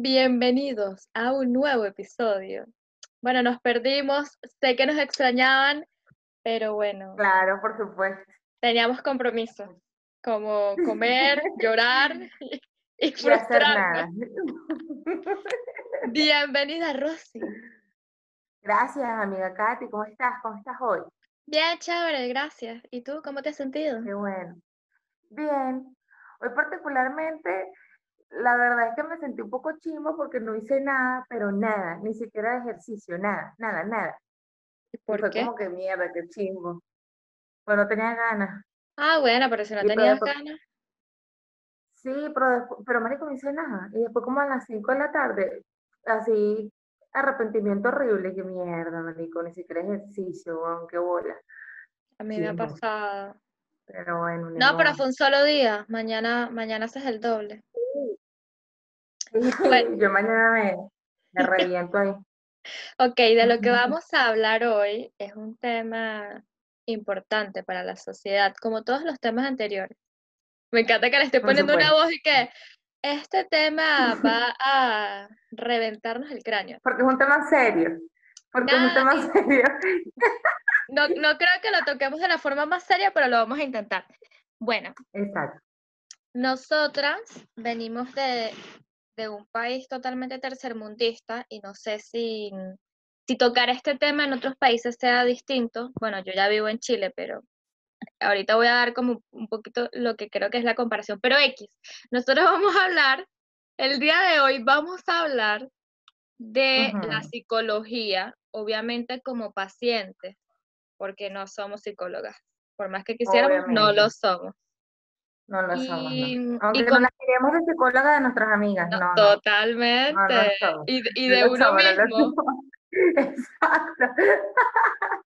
[0.00, 2.66] Bienvenidos a un nuevo episodio.
[3.20, 5.84] Bueno, nos perdimos, sé que nos extrañaban,
[6.44, 8.22] pero bueno, Claro, por supuesto.
[8.60, 9.68] teníamos compromisos,
[10.22, 12.60] como comer, llorar y,
[12.98, 13.74] y frustrarnos.
[13.74, 14.08] nada.
[16.12, 17.40] Bienvenida, Rosy.
[18.62, 19.88] Gracias, amiga Katy.
[19.90, 20.34] ¿Cómo estás?
[20.44, 21.00] ¿Cómo estás hoy?
[21.44, 22.80] Bien, chévere, gracias.
[22.92, 24.00] ¿Y tú cómo te has sentido?
[24.04, 24.60] Qué bueno.
[25.30, 25.96] Bien.
[26.40, 27.72] Hoy particularmente,
[28.30, 31.96] la verdad es que me sentí un poco chimbo porque no hice nada, pero nada,
[32.02, 34.18] ni siquiera de ejercicio, nada, nada, nada.
[34.92, 35.46] ¿Y Y por fue qué?
[35.46, 36.82] como que mierda, qué chimbo.
[37.64, 38.64] Pues no tenía ganas.
[38.96, 40.60] Ah, bueno, pero si no Y tenías después, ganas.
[41.94, 43.88] sí, pero después, pero marico, no hice nada.
[43.92, 45.64] Y después como a las 5 de la tarde,
[46.06, 46.72] así,
[47.12, 51.36] arrepentimiento horrible, que mierda, marico, ni siquiera ejercicio, aunque bola.
[52.18, 53.36] A mí me ha pasado.
[53.86, 55.84] Pero bueno, ni No, pero fue un solo día.
[55.88, 57.64] Mañana, mañana haces el doble.
[59.32, 60.76] Bueno, yo mañana me,
[61.32, 62.14] me reviento ahí.
[62.98, 66.42] ok, de lo que vamos a hablar hoy es un tema
[66.86, 69.96] importante para la sociedad, como todos los temas anteriores.
[70.70, 72.50] Me encanta que le estoy Por poniendo una voz y que
[73.02, 76.78] este tema va a reventarnos el cráneo.
[76.82, 77.98] Porque es un tema serio.
[78.52, 79.64] Porque es un tema serio.
[80.88, 83.62] no, no creo que lo toquemos de la forma más seria, pero lo vamos a
[83.62, 84.06] intentar.
[84.58, 85.60] Bueno, Exacto.
[86.34, 87.20] nosotras
[87.54, 88.50] venimos de,
[89.18, 92.50] de un país totalmente tercermundista y no sé si,
[93.26, 95.90] si tocar este tema en otros países sea distinto.
[96.00, 97.42] Bueno, yo ya vivo en Chile, pero
[98.20, 101.18] ahorita voy a dar como un poquito lo que creo que es la comparación.
[101.20, 101.68] Pero X,
[102.12, 103.26] nosotros vamos a hablar,
[103.76, 105.68] el día de hoy vamos a hablar
[106.38, 110.36] de la psicología, obviamente como pacientes,
[110.96, 112.36] porque no somos psicólogas.
[112.76, 114.54] Por más que quisiéramos, no lo somos.
[115.48, 116.10] No lo somos, no.
[116.10, 118.88] Y Aunque no como las queremos de psicóloga de nuestras amigas.
[118.90, 119.14] No, No, no.
[119.14, 120.34] No totalmente.
[120.86, 122.62] Y, de- y No de uno somos, no mismo.
[123.16, 124.04] Exacto.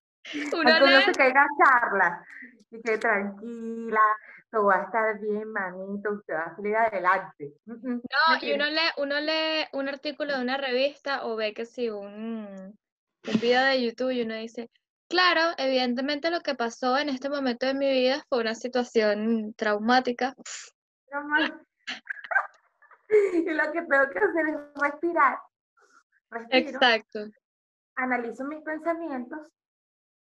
[0.54, 2.26] Uno Aunque lee, se caiga a charlas.
[2.70, 4.00] Y que tranquila,
[4.50, 7.52] todo va a estar bien, manito, usted va a salir adelante.
[7.66, 8.00] No,
[8.40, 12.46] y uno lee, uno lee un artículo de una revista o ve que sí, un,
[13.26, 14.70] un video de YouTube y uno dice,
[15.12, 20.34] claro, evidentemente lo que pasó en este momento de mi vida fue una situación traumática.
[23.34, 25.38] Y lo que tengo que hacer es respirar.
[26.30, 27.20] Respiro, Exacto.
[27.96, 29.52] analizo mis pensamientos,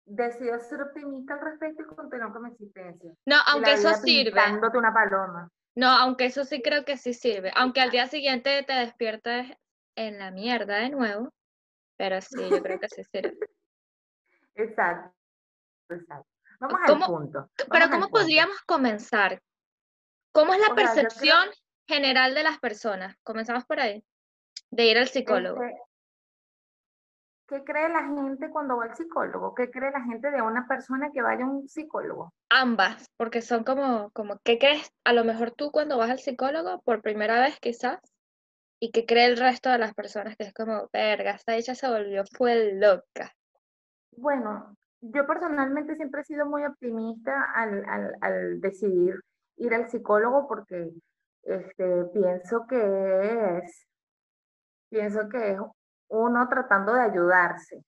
[0.04, 3.14] decido ser optimista al respecto y continúo con mi existencia.
[3.26, 4.42] No, aunque eso sirve.
[4.74, 5.50] una paloma.
[5.76, 7.54] No, aunque eso sí creo que sí sirve.
[7.56, 9.56] Aunque al día siguiente te despiertes
[9.96, 11.34] en la mierda de nuevo,
[11.96, 13.38] pero sí, yo creo que sí sirve.
[14.56, 15.16] Exacto,
[15.90, 16.30] exacto.
[16.60, 17.50] Vamos al ¿Cómo, punto.
[17.58, 18.20] pero Vamos cómo punto.
[18.20, 19.42] podríamos comenzar?
[20.32, 21.50] ¿Cómo es la O sea, yo creo, percepción
[21.88, 23.16] general de las personas?
[23.24, 24.04] Comenzamos por ahí,
[24.72, 25.62] de ir al psicólogo.
[25.64, 25.82] este,
[27.48, 29.54] ¿qué cree la gente cuando va al psicólogo?
[29.54, 32.34] ¿Qué cree la gente de una persona que vaya a un psicólogo?
[32.50, 34.92] Ambas, porque son como, como, ¿qué crees?
[35.04, 38.00] A lo mejor tú cuando vas al psicólogo por primera vez quizás,
[38.82, 41.88] y qué cree el resto de las personas, que es como, verga, esta hecha se
[41.88, 43.34] volvió, fue loca.
[44.18, 49.16] Bueno, yo personalmente siempre he sido muy optimista al, al- al decidir
[49.58, 50.92] ir al psicólogo porque
[51.44, 53.88] este, pienso que es,
[54.90, 55.60] pienso que es
[56.10, 57.84] uno tratando de ayudarse.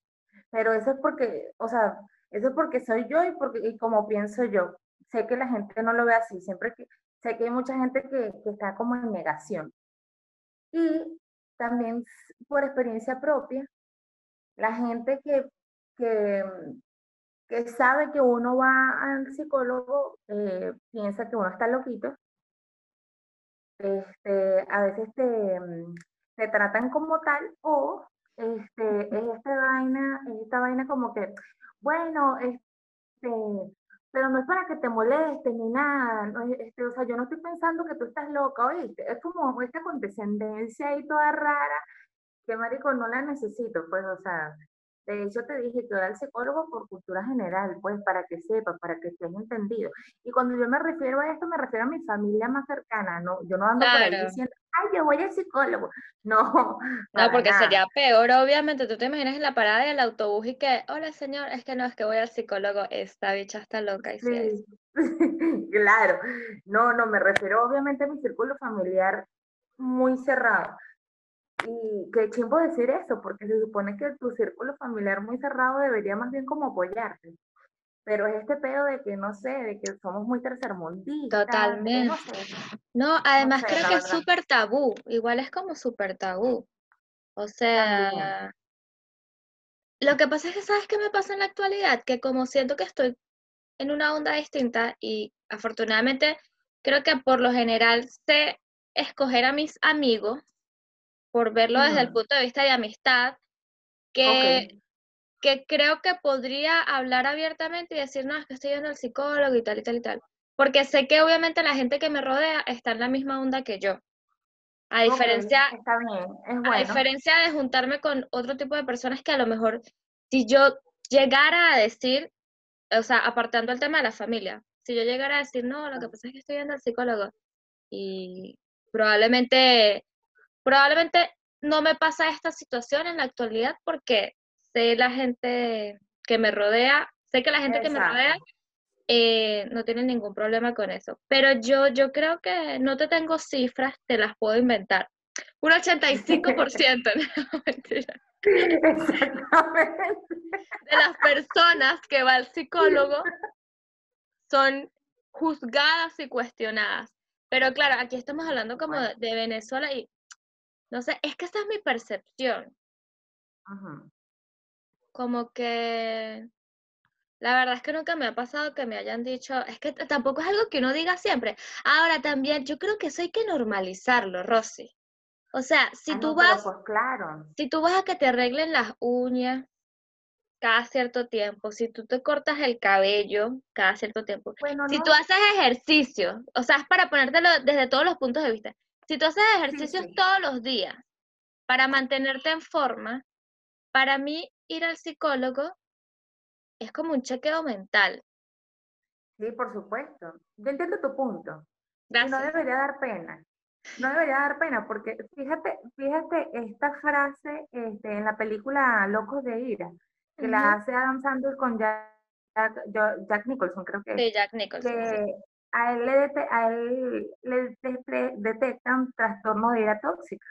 [0.51, 1.99] Pero eso es porque, o sea,
[2.31, 4.75] eso es porque soy yo y, porque, y como pienso yo.
[5.11, 6.73] Sé que la gente no lo ve así, siempre
[7.23, 9.73] sé que hay mucha gente que, que está como en negación.
[10.71, 11.19] Y
[11.57, 12.05] también
[12.47, 13.65] por experiencia propia,
[14.57, 15.45] la gente que,
[15.97, 16.43] que,
[17.49, 22.15] que sabe que uno va al psicólogo eh, piensa que uno está loquito,
[23.79, 25.23] este, a veces te,
[25.59, 25.95] mm,
[26.35, 28.05] te tratan como tal o
[28.37, 31.33] este, es esta vaina, es esta vaina como que,
[31.81, 33.29] bueno, este,
[34.11, 37.17] pero no es para que te molestes ni nada, no es- este, o sea, yo
[37.17, 41.75] no estoy pensando que tú estás loca, oíste, es como esta condescendencia ahí toda rara,
[42.47, 44.55] que marico, no la necesito, pues, o sea,
[45.13, 48.77] de hecho te dije que voy al psicólogo por cultura general, pues, para que sepas,
[48.79, 49.89] para que estés entendido.
[50.23, 53.39] Y cuando yo me refiero a esto, me refiero a mi familia más cercana, no,
[53.47, 55.89] yo no ando por ahí diciendo, ay, yo voy al psicólogo.
[56.27, 56.77] No,
[57.13, 57.63] No, porque nada.
[57.63, 58.85] sería peor, obviamente.
[58.85, 61.85] Tú te imaginas en la parada del autobús y que, hola señor, es que no,
[61.85, 64.19] es que voy al psicólogo, esta bicha está loca y.
[64.19, 64.65] Sí,
[65.71, 66.19] claro.
[66.65, 69.25] No, no, me refiero obviamente a mi círculo familiar
[69.77, 70.75] muy cerrado.
[71.65, 76.15] Y qué chimbo decir eso, porque se supone que tu círculo familiar muy cerrado debería
[76.15, 77.33] más bien como apoyarte.
[78.07, 81.45] pero es este pedo de que no sé, de que somos muy tercermundistas.
[81.45, 82.15] Totalmente.
[82.93, 86.65] No, además creo que es súper tabú, igual es como súper tabú.
[87.33, 88.53] O sea,
[89.99, 92.01] lo que pasa es que, ¿sabes qué me pasa en la actualidad?
[92.05, 93.17] Que como siento que estoy
[93.77, 96.37] en una onda distinta y afortunadamente
[96.83, 98.61] creo que por lo general sé
[98.93, 100.41] escoger a mis amigos
[101.37, 103.35] por verlo desde el punto de vista de amistad,
[104.11, 104.81] que
[105.39, 109.55] que creo que podría hablar abiertamente y decir, no, es que estoy yendo al psicólogo
[109.55, 110.21] y tal y tal y tal.
[110.55, 113.77] Porque sé que obviamente la gente que me rodea está en la misma onda que
[113.77, 113.99] yo.
[114.89, 119.83] A diferencia, a diferencia de juntarme con otro tipo de personas que a lo mejor,
[120.31, 120.75] si yo
[121.07, 122.31] llegara a decir,
[122.89, 125.99] o sea, apartando el tema de la familia, si yo llegara a decir, no, lo
[125.99, 127.29] que pasa es que estoy yendo al psicólogo
[127.91, 128.57] y
[128.91, 130.03] probablemente,
[130.67, 131.31] probablemente
[131.61, 134.33] no me pasa esta situación en la actualidad porque
[134.73, 138.37] sé la gente que me rodea, sé que la gente que me rodea
[139.07, 141.21] eh, no tiene ningún problema con eso.
[141.29, 145.07] Pero yo, yo creo que no te tengo cifras, te las puedo inventar.
[145.61, 147.13] Un 85%,
[147.53, 148.13] no, mentira.
[148.41, 150.03] Exactamente.
[150.81, 153.23] De las personas que va al psicólogo
[154.51, 154.91] son
[155.31, 157.09] juzgadas y cuestionadas.
[157.47, 160.09] Pero claro, aquí estamos hablando como de Venezuela y
[160.91, 162.75] no sé, es que esa es mi percepción.
[163.65, 164.03] Ajá
[165.17, 166.47] como que
[167.39, 170.41] la verdad es que nunca me ha pasado que me hayan dicho, es que tampoco
[170.41, 171.57] es algo que uno diga siempre.
[171.83, 174.95] Ahora también, yo creo que eso hay que normalizarlo, Rosy.
[175.53, 177.47] O sea, si ah, tú vas, pues claro.
[177.57, 179.65] si tú vas a que te arreglen las uñas
[180.59, 184.53] cada cierto tiempo, si tú te cortas el cabello cada cierto tiempo,
[184.87, 188.75] si tú haces ejercicio, o sea, es para ponértelo desde todos los puntos de vista.
[189.07, 190.95] Si tú haces ejercicios todos los días
[191.65, 193.23] para mantenerte en forma,
[193.91, 195.73] para mí ir al psicólogo
[196.79, 198.21] es como un chequeo mental.
[199.39, 200.33] Sí, por supuesto.
[200.57, 201.65] Yo entiendo tu punto.
[202.09, 203.41] No debería dar pena.
[203.99, 209.61] No debería dar pena porque fíjate, fíjate esta frase este, en la película Locos de
[209.61, 209.89] Ira,
[210.35, 212.11] que la hace Adam Sandler con Jack,
[213.27, 214.91] Jack, Nicholson, creo que Sí, Jack Nicholson.
[214.91, 215.35] Que
[215.71, 217.77] a él, le, a él le
[218.37, 220.47] detectan trastorno de ira tóxica.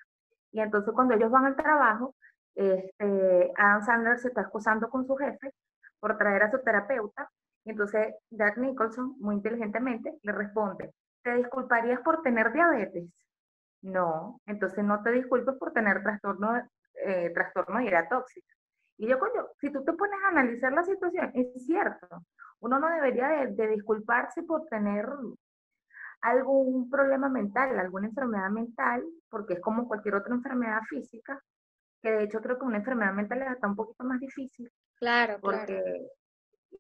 [0.53, 2.15] Y entonces cuando ellos van al trabajo,
[2.55, 5.53] este, Adam Sandler se está excusando con su jefe
[6.01, 7.31] por traer a su terapeuta.
[7.65, 10.93] Y entonces Jack Nicholson, muy inteligentemente, le responde,
[11.23, 13.11] ¿te disculparías por tener diabetes?
[13.83, 16.63] No, entonces no te disculpes por tener trastorno,
[17.05, 18.55] eh, trastorno de ira tóxica.
[18.99, 22.07] Y yo, coño, si tú te pones a analizar la situación, es cierto,
[22.61, 25.07] uno no debería de, de disculparse por tener
[26.21, 31.41] algún problema mental, alguna enfermedad mental, porque es como cualquier otra enfermedad física,
[32.03, 34.71] que de hecho creo que una enfermedad mental está un poquito más difícil.
[34.97, 36.09] Claro, porque,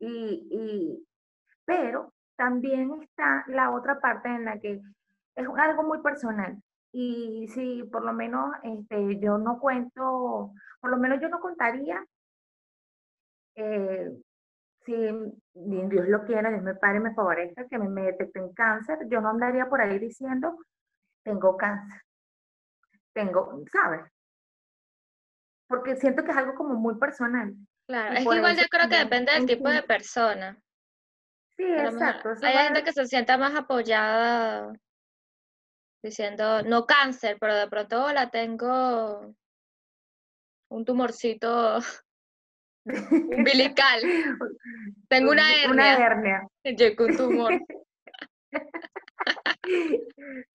[0.01, 1.07] Y, y,
[1.65, 4.81] pero también está la otra parte en la que
[5.35, 6.57] es algo muy personal.
[6.93, 12.05] Y si por lo menos este, yo no cuento, por lo menos yo no contaría,
[13.55, 14.11] eh,
[14.87, 14.95] si
[15.53, 19.29] Dios lo quiera, Dios me pare, me favorezca, que me, me detecten cáncer, yo no
[19.29, 20.57] andaría por ahí diciendo,
[21.23, 22.01] tengo cáncer.
[23.13, 24.03] Tengo, ¿sabes?
[25.69, 27.55] porque siento que es algo como muy personal.
[27.87, 30.59] Claro, es que igual yo creo que depende del tipo de persona.
[31.57, 32.31] Sí, exacto.
[32.43, 34.73] Hay gente que se sienta más apoyada
[36.03, 39.35] diciendo, no cáncer, pero de pronto la tengo
[40.69, 41.79] un tumorcito
[42.87, 44.01] umbilical.
[45.09, 45.71] tengo una hernia.
[45.71, 46.49] Una hernia.
[46.65, 47.53] Yo con tumor.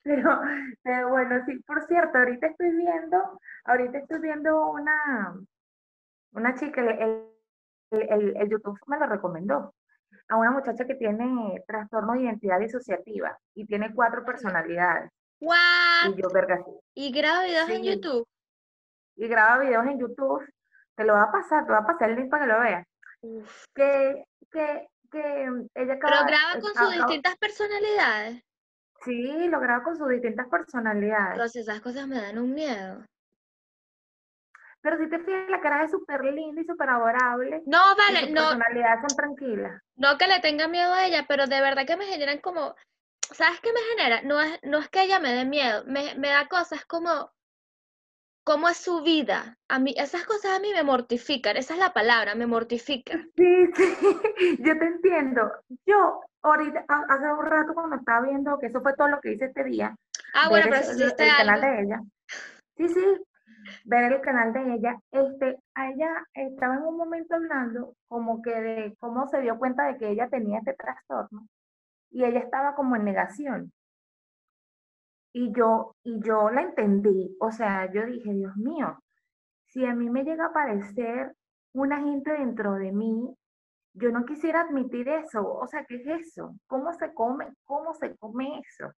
[0.03, 0.39] Pero,
[0.83, 5.35] pero bueno, sí, por cierto, ahorita estoy viendo, ahorita estoy viendo una,
[6.31, 7.25] una chica, el,
[7.91, 9.73] el, el YouTube me lo recomendó,
[10.29, 15.11] a una muchacha que tiene trastorno de identidad disociativa y tiene cuatro personalidades.
[15.41, 16.15] ¿What?
[16.15, 18.27] Y yo, verga, ¿Y graba videos en YouTube?
[19.17, 20.41] Y graba videos en YouTube.
[21.01, 22.85] Te lo va a pasar, te va a pasar el link para que lo veas.
[23.73, 25.43] Que, que, que
[25.73, 28.43] ella Pero graba con sus distintas personalidades.
[29.03, 31.31] Sí, lo graba con sus distintas personalidades.
[31.31, 33.03] Pero esas cosas me dan un miedo.
[34.81, 37.63] Pero si te fijas, la cara es súper linda y súper adorable.
[37.65, 38.41] No, vale, y no.
[38.41, 39.81] personalidades son tranquilas.
[39.95, 42.75] No que le tenga miedo a ella, pero de verdad que me generan como.
[43.31, 44.21] ¿Sabes qué me genera?
[44.21, 47.31] No es, no es que ella me dé miedo, me, me da cosas como.
[48.43, 49.57] ¿Cómo es su vida?
[49.69, 53.13] A mí, esas cosas a mí me mortifican, esa es la palabra, me mortifica.
[53.35, 55.51] Sí, sí, yo te entiendo.
[55.85, 59.45] Yo ahorita, hace un rato cuando estaba viendo que eso fue todo lo que hice
[59.45, 59.95] este día.
[60.33, 62.01] Ah, bueno, pero si el, canal de ella.
[62.77, 63.05] Sí, sí.
[63.85, 68.95] ver el canal de ella, este, ella estaba en un momento hablando como que de
[68.99, 71.47] cómo se dio cuenta de que ella tenía este trastorno
[72.09, 73.71] y ella estaba como en negación.
[75.33, 78.99] Y yo, y yo la entendí, o sea, yo dije, Dios mío,
[79.67, 81.33] si a mí me llega a aparecer
[81.73, 83.33] una gente dentro de mí,
[83.93, 86.55] yo no quisiera admitir eso, o sea, ¿qué es eso?
[86.67, 88.91] ¿Cómo se come, cómo se come eso?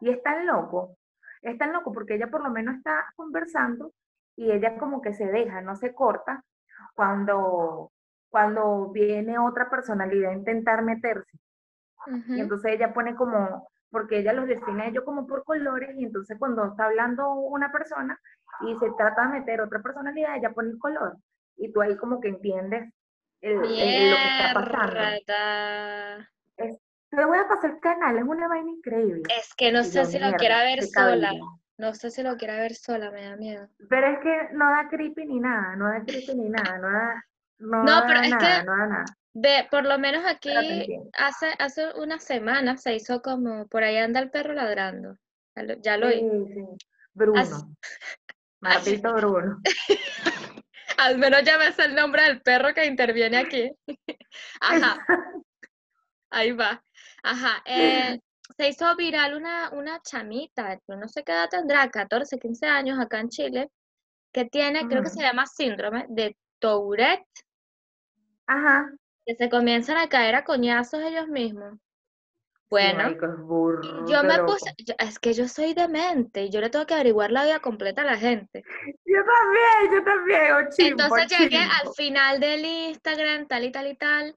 [0.00, 0.96] Y es tan loco,
[1.42, 3.92] es tan loco porque ella por lo menos está conversando
[4.36, 6.44] y ella como que se deja, no se corta
[6.94, 7.92] cuando,
[8.28, 11.38] cuando viene otra personalidad a intentar meterse.
[12.28, 16.04] Y entonces ella pone como, porque ella los define a ellos como por colores, y
[16.04, 18.18] entonces cuando está hablando una persona
[18.60, 21.16] y se trata de meter otra personalidad, ella pone el color.
[21.56, 22.92] Y tú ahí como que entiendes
[23.40, 25.00] el, lo que está pasando.
[26.56, 29.22] te voy a pasar el canal, es una vaina increíble.
[29.36, 31.32] Es que no sé si lo quiera ver sola.
[31.78, 33.66] No sé si lo quiera ver sola, me da miedo.
[33.88, 37.24] Pero es que no da creepy ni nada, no da creepy ni nada, no da,
[37.58, 39.04] no, no pero es que no da nada.
[39.32, 40.50] Ve, por lo menos aquí
[41.14, 45.16] hace, hace una semana se hizo como por ahí anda el perro ladrando.
[45.82, 46.86] Ya lo, sí, sí.
[47.14, 47.40] Bruno.
[48.60, 49.60] Martito Bruno.
[50.98, 53.70] Al menos ya ves el nombre del perro que interviene aquí.
[54.60, 54.98] Ajá.
[56.30, 56.82] Ahí va.
[57.22, 57.62] Ajá.
[57.64, 58.18] Eh,
[58.56, 63.20] se hizo viral una, una chamita, no sé qué edad tendrá, 14, 15 años acá
[63.20, 63.70] en Chile,
[64.32, 67.24] que tiene, creo que se llama síndrome de Tourette.
[68.46, 68.90] Ajá
[69.30, 71.78] que se comienzan a caer a coñazos ellos mismos.
[72.68, 73.10] Bueno,
[74.08, 77.44] yo me puse, es que yo soy demente y yo le tengo que averiguar la
[77.44, 78.62] vida completa a la gente.
[79.04, 80.52] Yo también, yo también.
[80.52, 84.36] Oh, Entonces llegué al final del Instagram, tal y tal y tal.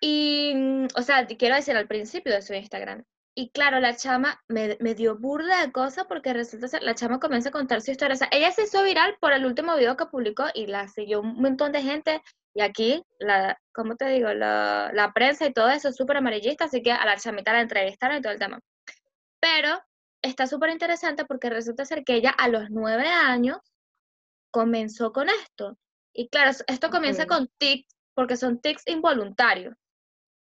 [0.00, 3.04] Y, o sea, quiero decir al principio de su Instagram.
[3.34, 7.20] Y claro, la chama me, me dio burda de cosas porque resulta ser, la chama
[7.20, 8.14] comienza a contar su historia.
[8.14, 11.22] O sea, ella se hizo viral por el último video que publicó y la siguió
[11.22, 12.22] un montón de gente
[12.54, 14.32] y aquí, la, ¿cómo te digo?
[14.32, 17.60] La, la prensa y todo eso es súper amarillista, así que a la chamita la
[17.60, 18.60] entrevistaron y todo el tema.
[19.40, 19.82] Pero
[20.22, 23.58] está súper interesante porque resulta ser que ella a los nueve años
[24.52, 25.76] comenzó con esto.
[26.12, 29.74] Y claro, esto comienza con tics, porque son tics involuntarios.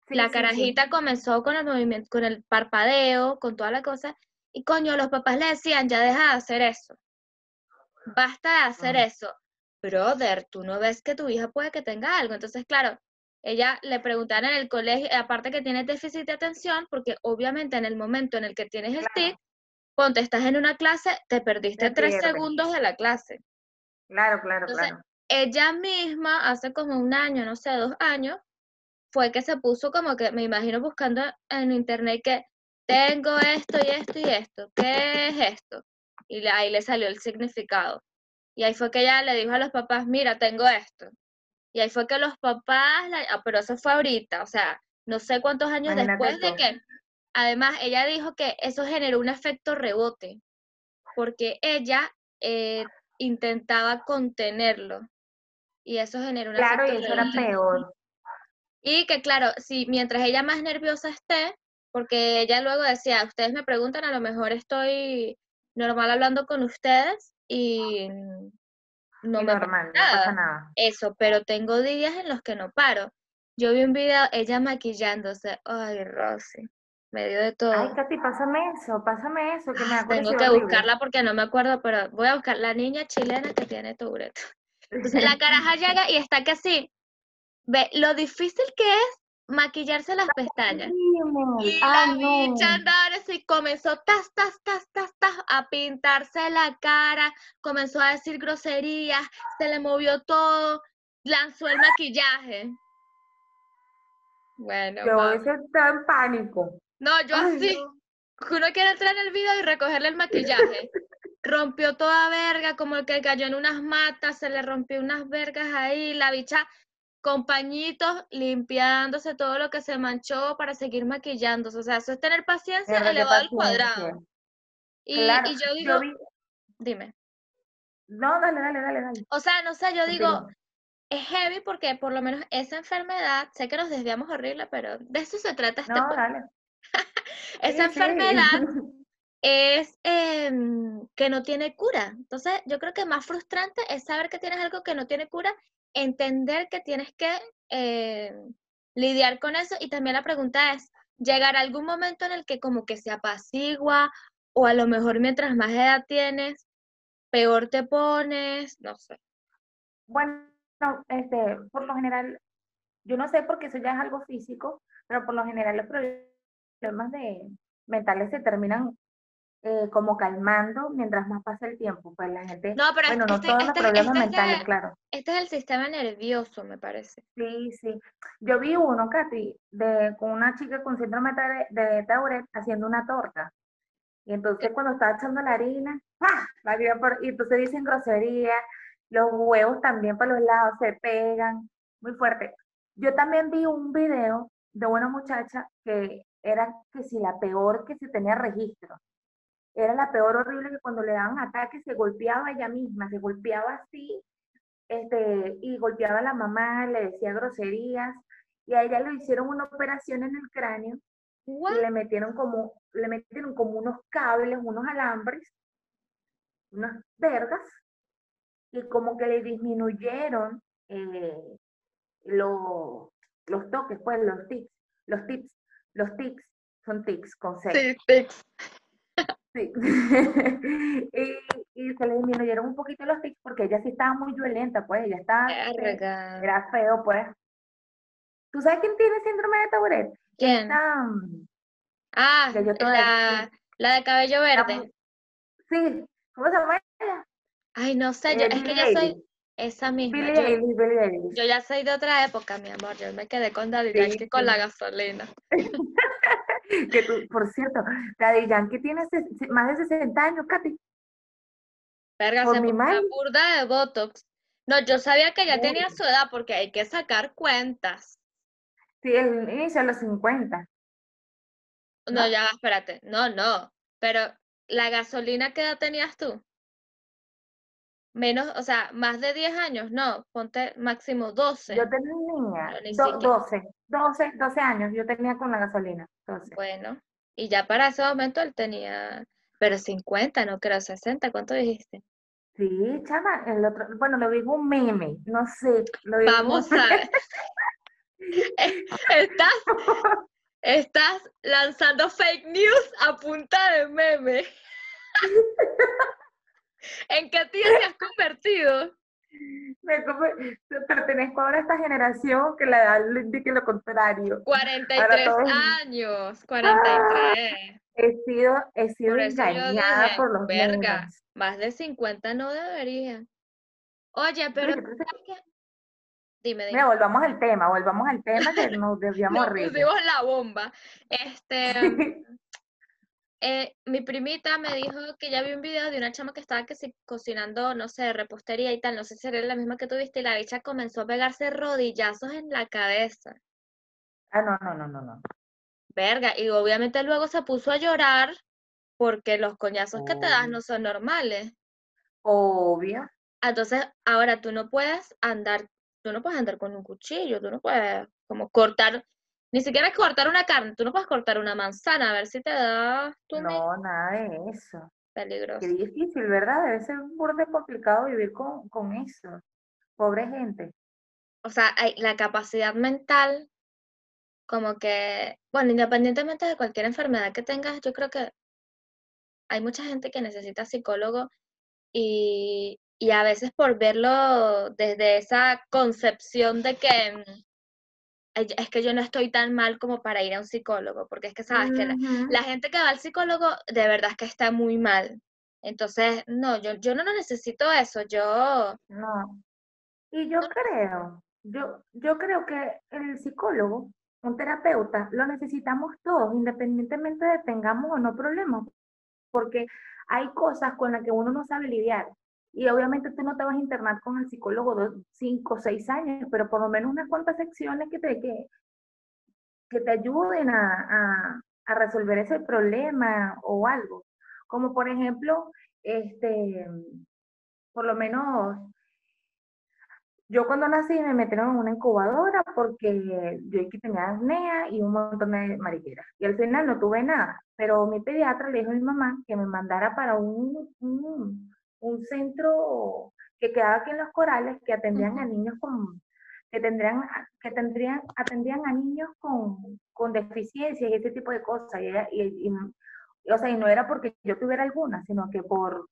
[0.07, 4.17] la carajita comenzó con el movimiento, con el parpadeo, con toda la cosa,
[4.51, 6.95] y coño, los papás le decían, ya deja de hacer eso.
[8.15, 9.31] Basta de hacer eso
[9.81, 12.33] brother, tú no ves que tu hija puede que tenga algo.
[12.33, 12.97] Entonces, claro,
[13.43, 17.85] ella le preguntaron en el colegio, aparte que tienes déficit de atención, porque obviamente en
[17.85, 19.37] el momento en el que tienes el TIC,
[19.95, 23.39] cuando estás en una clase, te perdiste tres segundos de la clase.
[24.09, 25.01] Claro, claro, claro.
[25.29, 28.37] Ella misma, hace como un año, no sé, dos años,
[29.11, 32.45] fue que se puso como que, me imagino buscando en internet que
[32.87, 35.83] tengo esto y esto y esto, ¿qué es esto?
[36.27, 38.01] Y ahí le salió el significado.
[38.59, 41.09] Y ahí fue que ella le dijo a los papás, mira, tengo esto.
[41.73, 45.39] Y ahí fue que los papás, ah, pero eso fue ahorita, o sea, no sé
[45.39, 46.81] cuántos años después de que,
[47.33, 50.41] además, ella dijo que eso generó un efecto rebote,
[51.15, 52.11] porque ella
[52.41, 52.83] eh,
[53.17, 55.07] intentaba contenerlo.
[55.85, 57.93] Y eso generó un claro, efecto y eso era peor.
[58.81, 61.55] Y que claro, si mientras ella más nerviosa esté,
[61.93, 65.37] porque ella luego decía, ustedes me preguntan, a lo mejor estoy
[65.75, 68.07] normal hablando con ustedes, y
[69.23, 70.71] no me normal, pasa nada.
[70.75, 73.11] Eso, pero tengo días en los que no paro.
[73.57, 75.59] Yo vi un video, ella maquillándose.
[75.65, 76.69] Ay, Rosy,
[77.11, 77.73] me dio de todo.
[77.73, 81.81] Ay, Katy, pásame eso, pásame eso, que me Tengo que buscarla porque no me acuerdo,
[81.81, 84.39] pero voy a buscar la niña chilena que tiene Tourette.
[84.91, 86.91] Entonces la caraja llega y está que así.
[87.65, 90.91] Ve, lo difícil que es maquillarse las pestañas.
[91.61, 93.09] Y la bicha andaba
[93.49, 99.27] comenzó tas, tas, tas, tas, tas, a pintarse la cara, comenzó a decir groserías,
[99.57, 100.81] se le movió todo,
[101.23, 102.69] lanzó el maquillaje.
[104.57, 105.01] Bueno.
[105.05, 106.79] Yo en pánico.
[106.99, 107.75] No, yo así.
[108.51, 110.91] Uno quiere entrar en el video y recogerle el maquillaje.
[111.43, 115.73] Rompió toda verga, como el que cayó en unas matas, se le rompió unas vergas
[115.73, 116.67] ahí, la bicha
[117.21, 121.77] compañitos limpiándose todo lo que se manchó para seguir maquillándose.
[121.77, 124.23] O sea, eso es tener paciencia elevado al cuadrado.
[125.05, 125.99] Y, yo digo,
[126.77, 127.13] dime.
[128.07, 129.25] No, dale, dale, dale, dale.
[129.29, 130.47] O sea, no sé, yo digo,
[131.09, 135.19] es heavy porque por lo menos esa enfermedad, sé que nos desviamos horrible, pero de
[135.19, 136.43] eso se trata este No, dale.
[137.61, 138.43] esa enfermedad
[139.41, 142.13] es em, que no tiene cura.
[142.15, 145.55] Entonces, yo creo que más frustrante es saber que tienes algo que no tiene cura
[145.93, 147.31] entender que tienes que
[147.69, 148.33] eh,
[148.95, 152.85] lidiar con eso y también la pregunta es, ¿llegar algún momento en el que como
[152.85, 154.11] que se apacigua
[154.53, 156.67] o a lo mejor mientras más edad tienes,
[157.29, 159.19] peor te pones, no sé.
[160.07, 160.43] Bueno,
[161.07, 162.39] este, por lo general,
[163.03, 167.11] yo no sé porque eso ya es algo físico, pero por lo general los problemas
[167.11, 167.41] de
[167.87, 168.97] mentales se terminan
[169.61, 172.13] eh, como calmando mientras más pasa el tiempo.
[172.15, 174.63] Pues la gente, No, pero bueno, no este, todos los este, problemas este es mentales,
[174.63, 174.97] claro.
[175.11, 177.23] este es el sistema nervioso, me parece.
[177.35, 177.99] Sí, sí.
[178.39, 181.31] Yo vi uno, Katy, de, con una chica con síndrome
[181.69, 183.51] de, de Tourette haciendo una torta.
[184.25, 186.47] Y entonces cuando estaba echando la harina, ¡pah!
[186.63, 188.53] La por- y entonces dicen grosería,
[189.09, 191.69] los huevos también por los lados se pegan,
[192.01, 192.53] muy fuerte.
[192.95, 197.95] Yo también vi un video de una muchacha que era que si la peor que
[197.97, 198.95] se tenía registro.
[199.79, 203.75] Era la peor horrible que cuando le daban ataques se golpeaba ella misma, se golpeaba
[203.75, 204.21] así,
[204.89, 208.13] este, y golpeaba a la mamá, le decía groserías,
[208.65, 210.97] y a ella le hicieron una operación en el cráneo
[211.45, 211.77] What?
[211.77, 215.49] y le metieron como, le metieron como unos cables, unos alambres,
[216.71, 217.61] unas vergas,
[218.73, 221.57] y como que le disminuyeron eh,
[222.25, 223.13] lo-
[223.47, 224.69] los toques, pues los tics,
[225.05, 225.55] los tics,
[225.93, 226.43] los tics,
[226.83, 227.71] son tics con C.
[227.71, 228.41] Sí, tics.
[229.59, 229.73] Sí.
[231.13, 234.85] y, y se le disminuyeron un poquito los tics porque ella sí estaba muy violenta,
[234.87, 235.97] pues ella estaba, eh,
[236.41, 237.27] era feo, pues.
[238.51, 240.13] ¿Tú sabes quién tiene síndrome de Tourette?
[240.37, 240.61] ¿Quién?
[240.63, 241.47] Esta, mm,
[242.15, 244.75] Ah, que yo la, la de cabello la verde.
[244.77, 244.91] mu-
[245.69, 247.27] sí, ¿cómo se llama ella?
[247.75, 249.23] Ay, no sé, yo, Eh, es que yo soy
[249.57, 250.17] esa misma.
[250.17, 252.95] Billie Yo, Billie ya soy de otra época, mi amor.
[252.97, 254.45] Yo me quedé con Daddy Sí, Yankee con sí.
[254.47, 255.25] la gasolina.
[256.91, 257.79] Que tú, por cierto,
[258.17, 259.01] Daddy Yankee tiene
[259.49, 260.79] más de 60 años, Katy.
[262.19, 264.25] Verga, Por se mi una burda de Botox.
[264.67, 268.19] No, yo sabía que ya tenía su edad porque hay que sacar cuentas.
[269.01, 270.67] Sí, él inicia a los 50.
[272.07, 272.27] No, ¿No?
[272.27, 272.99] ya, espérate.
[273.03, 273.71] No, no.
[273.99, 274.19] Pero,
[274.67, 276.43] ¿la gasolina qué edad tenías tú?
[278.13, 280.25] Menos, o sea, más de 10 años, no.
[280.31, 281.75] Ponte máximo 12.
[281.75, 283.35] Yo tenía Pero ni do- siquiera.
[283.35, 286.07] 12, 12, 12 años, yo tenía con la gasolina.
[286.27, 286.55] 12.
[286.55, 286.99] Bueno,
[287.35, 289.23] y ya para ese momento él tenía,
[289.59, 292.01] pero 50, no creo, 60, ¿cuánto dijiste?
[292.55, 292.69] Sí,
[293.07, 296.75] chama, el otro, bueno, lo vi un meme, no sé, lo vi un Vamos a
[296.87, 297.09] ver.
[299.15, 299.53] Estás,
[300.61, 304.43] estás lanzando fake news a punta de meme.
[307.09, 308.95] ¿En qué tía te has convertido?
[309.81, 310.03] Me
[310.87, 314.41] pertenezco ahora a esta generación que la edad le indique lo contrario.
[314.43, 317.81] 43 todos- años, 43.
[317.95, 323.23] He sido, he sido Por engañada dije, por los verga, más de 50 no debería.
[324.11, 324.73] Oye, pero.
[324.75, 326.71] Dime, dime.
[326.71, 330.73] Mira, volvamos al tema, volvamos al tema que nos desviamos Nos pusimos la bomba.
[331.09, 331.73] Este,
[333.41, 336.65] eh, mi primita me dijo que ya vi un video de una chama que estaba
[336.65, 339.87] que sí, cocinando, no sé, repostería y tal, no sé si era la misma que
[339.87, 343.35] tuviste, y la bicha comenzó a pegarse rodillazos en la cabeza.
[344.31, 345.21] Ah, no, no, no, no, no.
[345.95, 348.35] Verga, y obviamente luego se puso a llorar
[348.97, 351.53] porque los coñazos que te das no son normales.
[352.21, 353.09] Obvio.
[353.41, 355.69] Entonces, ahora tú no puedes andar,
[356.03, 359.05] tú no puedes andar con un cuchillo, tú no puedes como cortar,
[359.51, 362.51] ni siquiera cortar una carne, tú no puedes cortar una manzana, a ver si te
[362.51, 363.49] da mismo.
[363.49, 364.91] No, nada de eso.
[365.13, 365.59] Peligroso.
[365.61, 366.65] Qué difícil, ¿verdad?
[366.65, 367.17] Debe ser un
[367.51, 369.41] complicado vivir con, con eso.
[369.95, 370.71] Pobre gente.
[371.43, 373.49] O sea, hay la capacidad mental,
[374.45, 378.31] como que, bueno, independientemente de cualquier enfermedad que tengas, yo creo que
[379.49, 381.29] hay mucha gente que necesita psicólogo
[381.93, 387.45] y, y a veces por verlo desde esa concepción de que mm, "Ay,
[388.39, 391.33] es que yo no estoy tan mal como para ir a un psicólogo, porque es
[391.33, 391.85] que sabes que
[392.29, 395.21] la, gente que va al psicólogo de verdad es que está muy mal.
[395.61, 399.41] Entonces, no, yo, yo no lo necesito eso, yo, No.
[400.11, 403.91] Y yo creo, yo, yo creo que el psicólogo,
[404.23, 408.65] un terapeuta, lo necesitamos todos, independientemente de tengamos o no problemas,
[409.31, 409.67] porque
[410.07, 412.07] hay cosas con las que uno no sabe lidiar.
[412.51, 416.27] Y obviamente tú no te vas a internar con el psicólogo dos, cinco, seis años,
[416.31, 418.47] pero por lo menos unas cuantas secciones que te, que,
[419.69, 424.05] que te ayuden a, a, resolver ese problema o algo.
[424.47, 425.51] Como por ejemplo,
[425.83, 426.65] este,
[427.71, 428.57] por lo menos
[430.29, 434.91] yo cuando nací me metieron en una incubadora porque yo aquí tenía apnea y un
[434.91, 436.05] montón de mariqueras.
[436.19, 437.41] Y al final no tuve nada.
[437.55, 441.51] Pero mi pediatra le dijo a mi mamá que me mandara para un,
[441.81, 446.01] un centro que quedaba aquí en Los Corales que atendían a niños con
[446.51, 447.03] que tendrían
[447.41, 452.07] que tendrían atendían a niños con, con deficiencias y ese tipo de cosas y, ella-
[452.11, 452.47] y- y-
[453.23, 455.87] y- o sea y no era porque yo tuviera alguna sino que por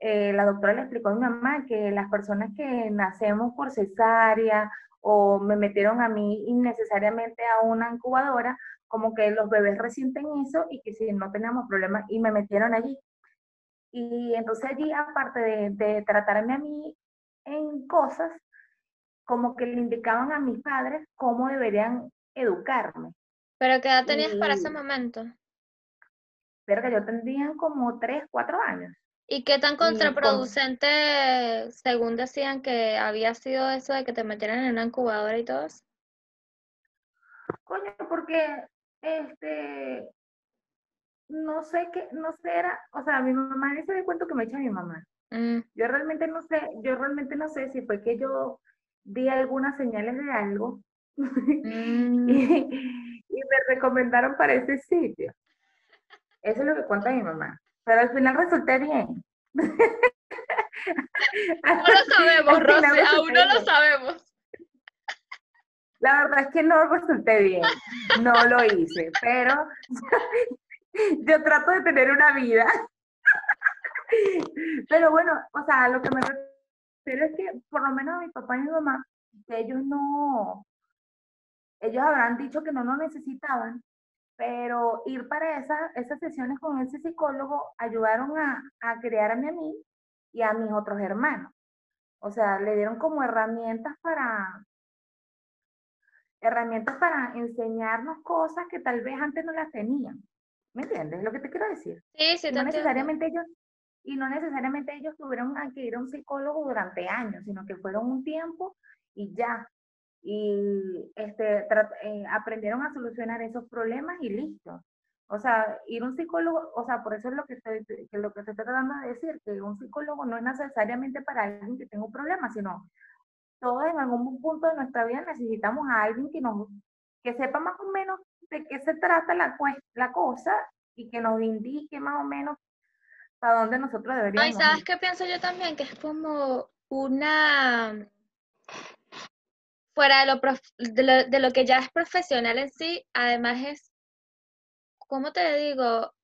[0.00, 4.70] eh, la doctora le explicó a mi mamá que las personas que nacemos por cesárea
[5.00, 8.56] o me metieron a mí innecesariamente a una incubadora,
[8.88, 12.72] como que los bebés resienten eso y que si no teníamos problemas y me metieron
[12.74, 12.96] allí.
[13.92, 16.96] Y entonces allí, aparte de, de tratarme a mí
[17.44, 18.30] en cosas,
[19.24, 23.12] como que le indicaban a mis padres cómo deberían educarme.
[23.58, 25.24] ¿Pero qué edad tenías para ese momento?
[26.64, 28.92] Pero que yo tendría como 3, 4 años.
[29.28, 34.72] ¿Y qué tan contraproducente, según decían, que había sido eso de que te metieran en
[34.72, 35.82] una incubadora y todo eso?
[37.64, 38.66] Coño, porque
[39.00, 40.10] este
[41.32, 44.44] no sé qué, no sé, era, o sea, mi mamá ese de cuento que me
[44.44, 45.02] echa mi mamá.
[45.30, 45.60] Mm.
[45.74, 48.60] Yo realmente no sé, yo realmente no sé si fue que yo
[49.02, 50.80] di algunas señales de algo
[51.16, 52.28] mm.
[52.28, 52.68] y,
[53.28, 55.32] me recomendaron para ese sitio.
[56.42, 57.58] Eso es lo que cuenta mi mamá.
[57.84, 59.24] Pero al final resulté bien.
[61.64, 64.24] No lo sabemos, Rosy, aún no lo sabemos.
[66.00, 67.62] La verdad es que no resulté bien,
[68.22, 69.68] no lo hice, pero
[71.26, 72.66] yo trato de tener una vida.
[74.88, 78.56] Pero bueno, o sea, lo que me refiero es que por lo menos mi papá
[78.56, 79.04] y mi mamá,
[79.48, 80.66] ellos no,
[81.80, 83.82] ellos habrán dicho que no lo necesitaban,
[84.36, 89.74] pero ir para esas, esas sesiones con ese psicólogo ayudaron a, a crearme a mí
[90.32, 91.52] y a mis otros hermanos.
[92.20, 94.64] O sea, le dieron como herramientas para,
[96.40, 100.22] herramientas para enseñarnos cosas que tal vez antes no las tenían.
[100.74, 102.02] ¿Me entiendes lo que te quiero decir?
[102.14, 103.44] Sí, sí, no necesariamente ellos
[104.04, 108.10] y no necesariamente ellos tuvieron que ir a un psicólogo durante años, sino que fueron
[108.10, 108.76] un tiempo
[109.14, 109.68] y ya.
[110.22, 111.66] Y este,
[112.02, 114.82] eh, aprendieron a solucionar esos problemas y listo.
[115.28, 118.18] O sea, ir a un psicólogo, o sea, por eso es lo que, estoy, que
[118.18, 121.86] lo que estoy tratando de decir, que un psicólogo no es necesariamente para alguien que
[121.86, 122.88] tenga un problema, sino
[123.60, 126.68] todos en algún punto de nuestra vida necesitamos a alguien que nos
[127.22, 128.20] que sepa más o menos
[128.52, 129.56] de qué se trata la,
[129.94, 130.52] la cosa
[130.94, 132.58] y que nos indique más o menos
[133.38, 134.44] para dónde nosotros deberíamos.
[134.44, 135.74] Ay, ¿sabes qué pienso yo también?
[135.74, 138.06] Que es como una
[139.94, 140.40] fuera de lo,
[140.78, 143.92] de lo, de lo que ya es profesional en sí, además es,
[144.98, 146.14] ¿cómo te digo?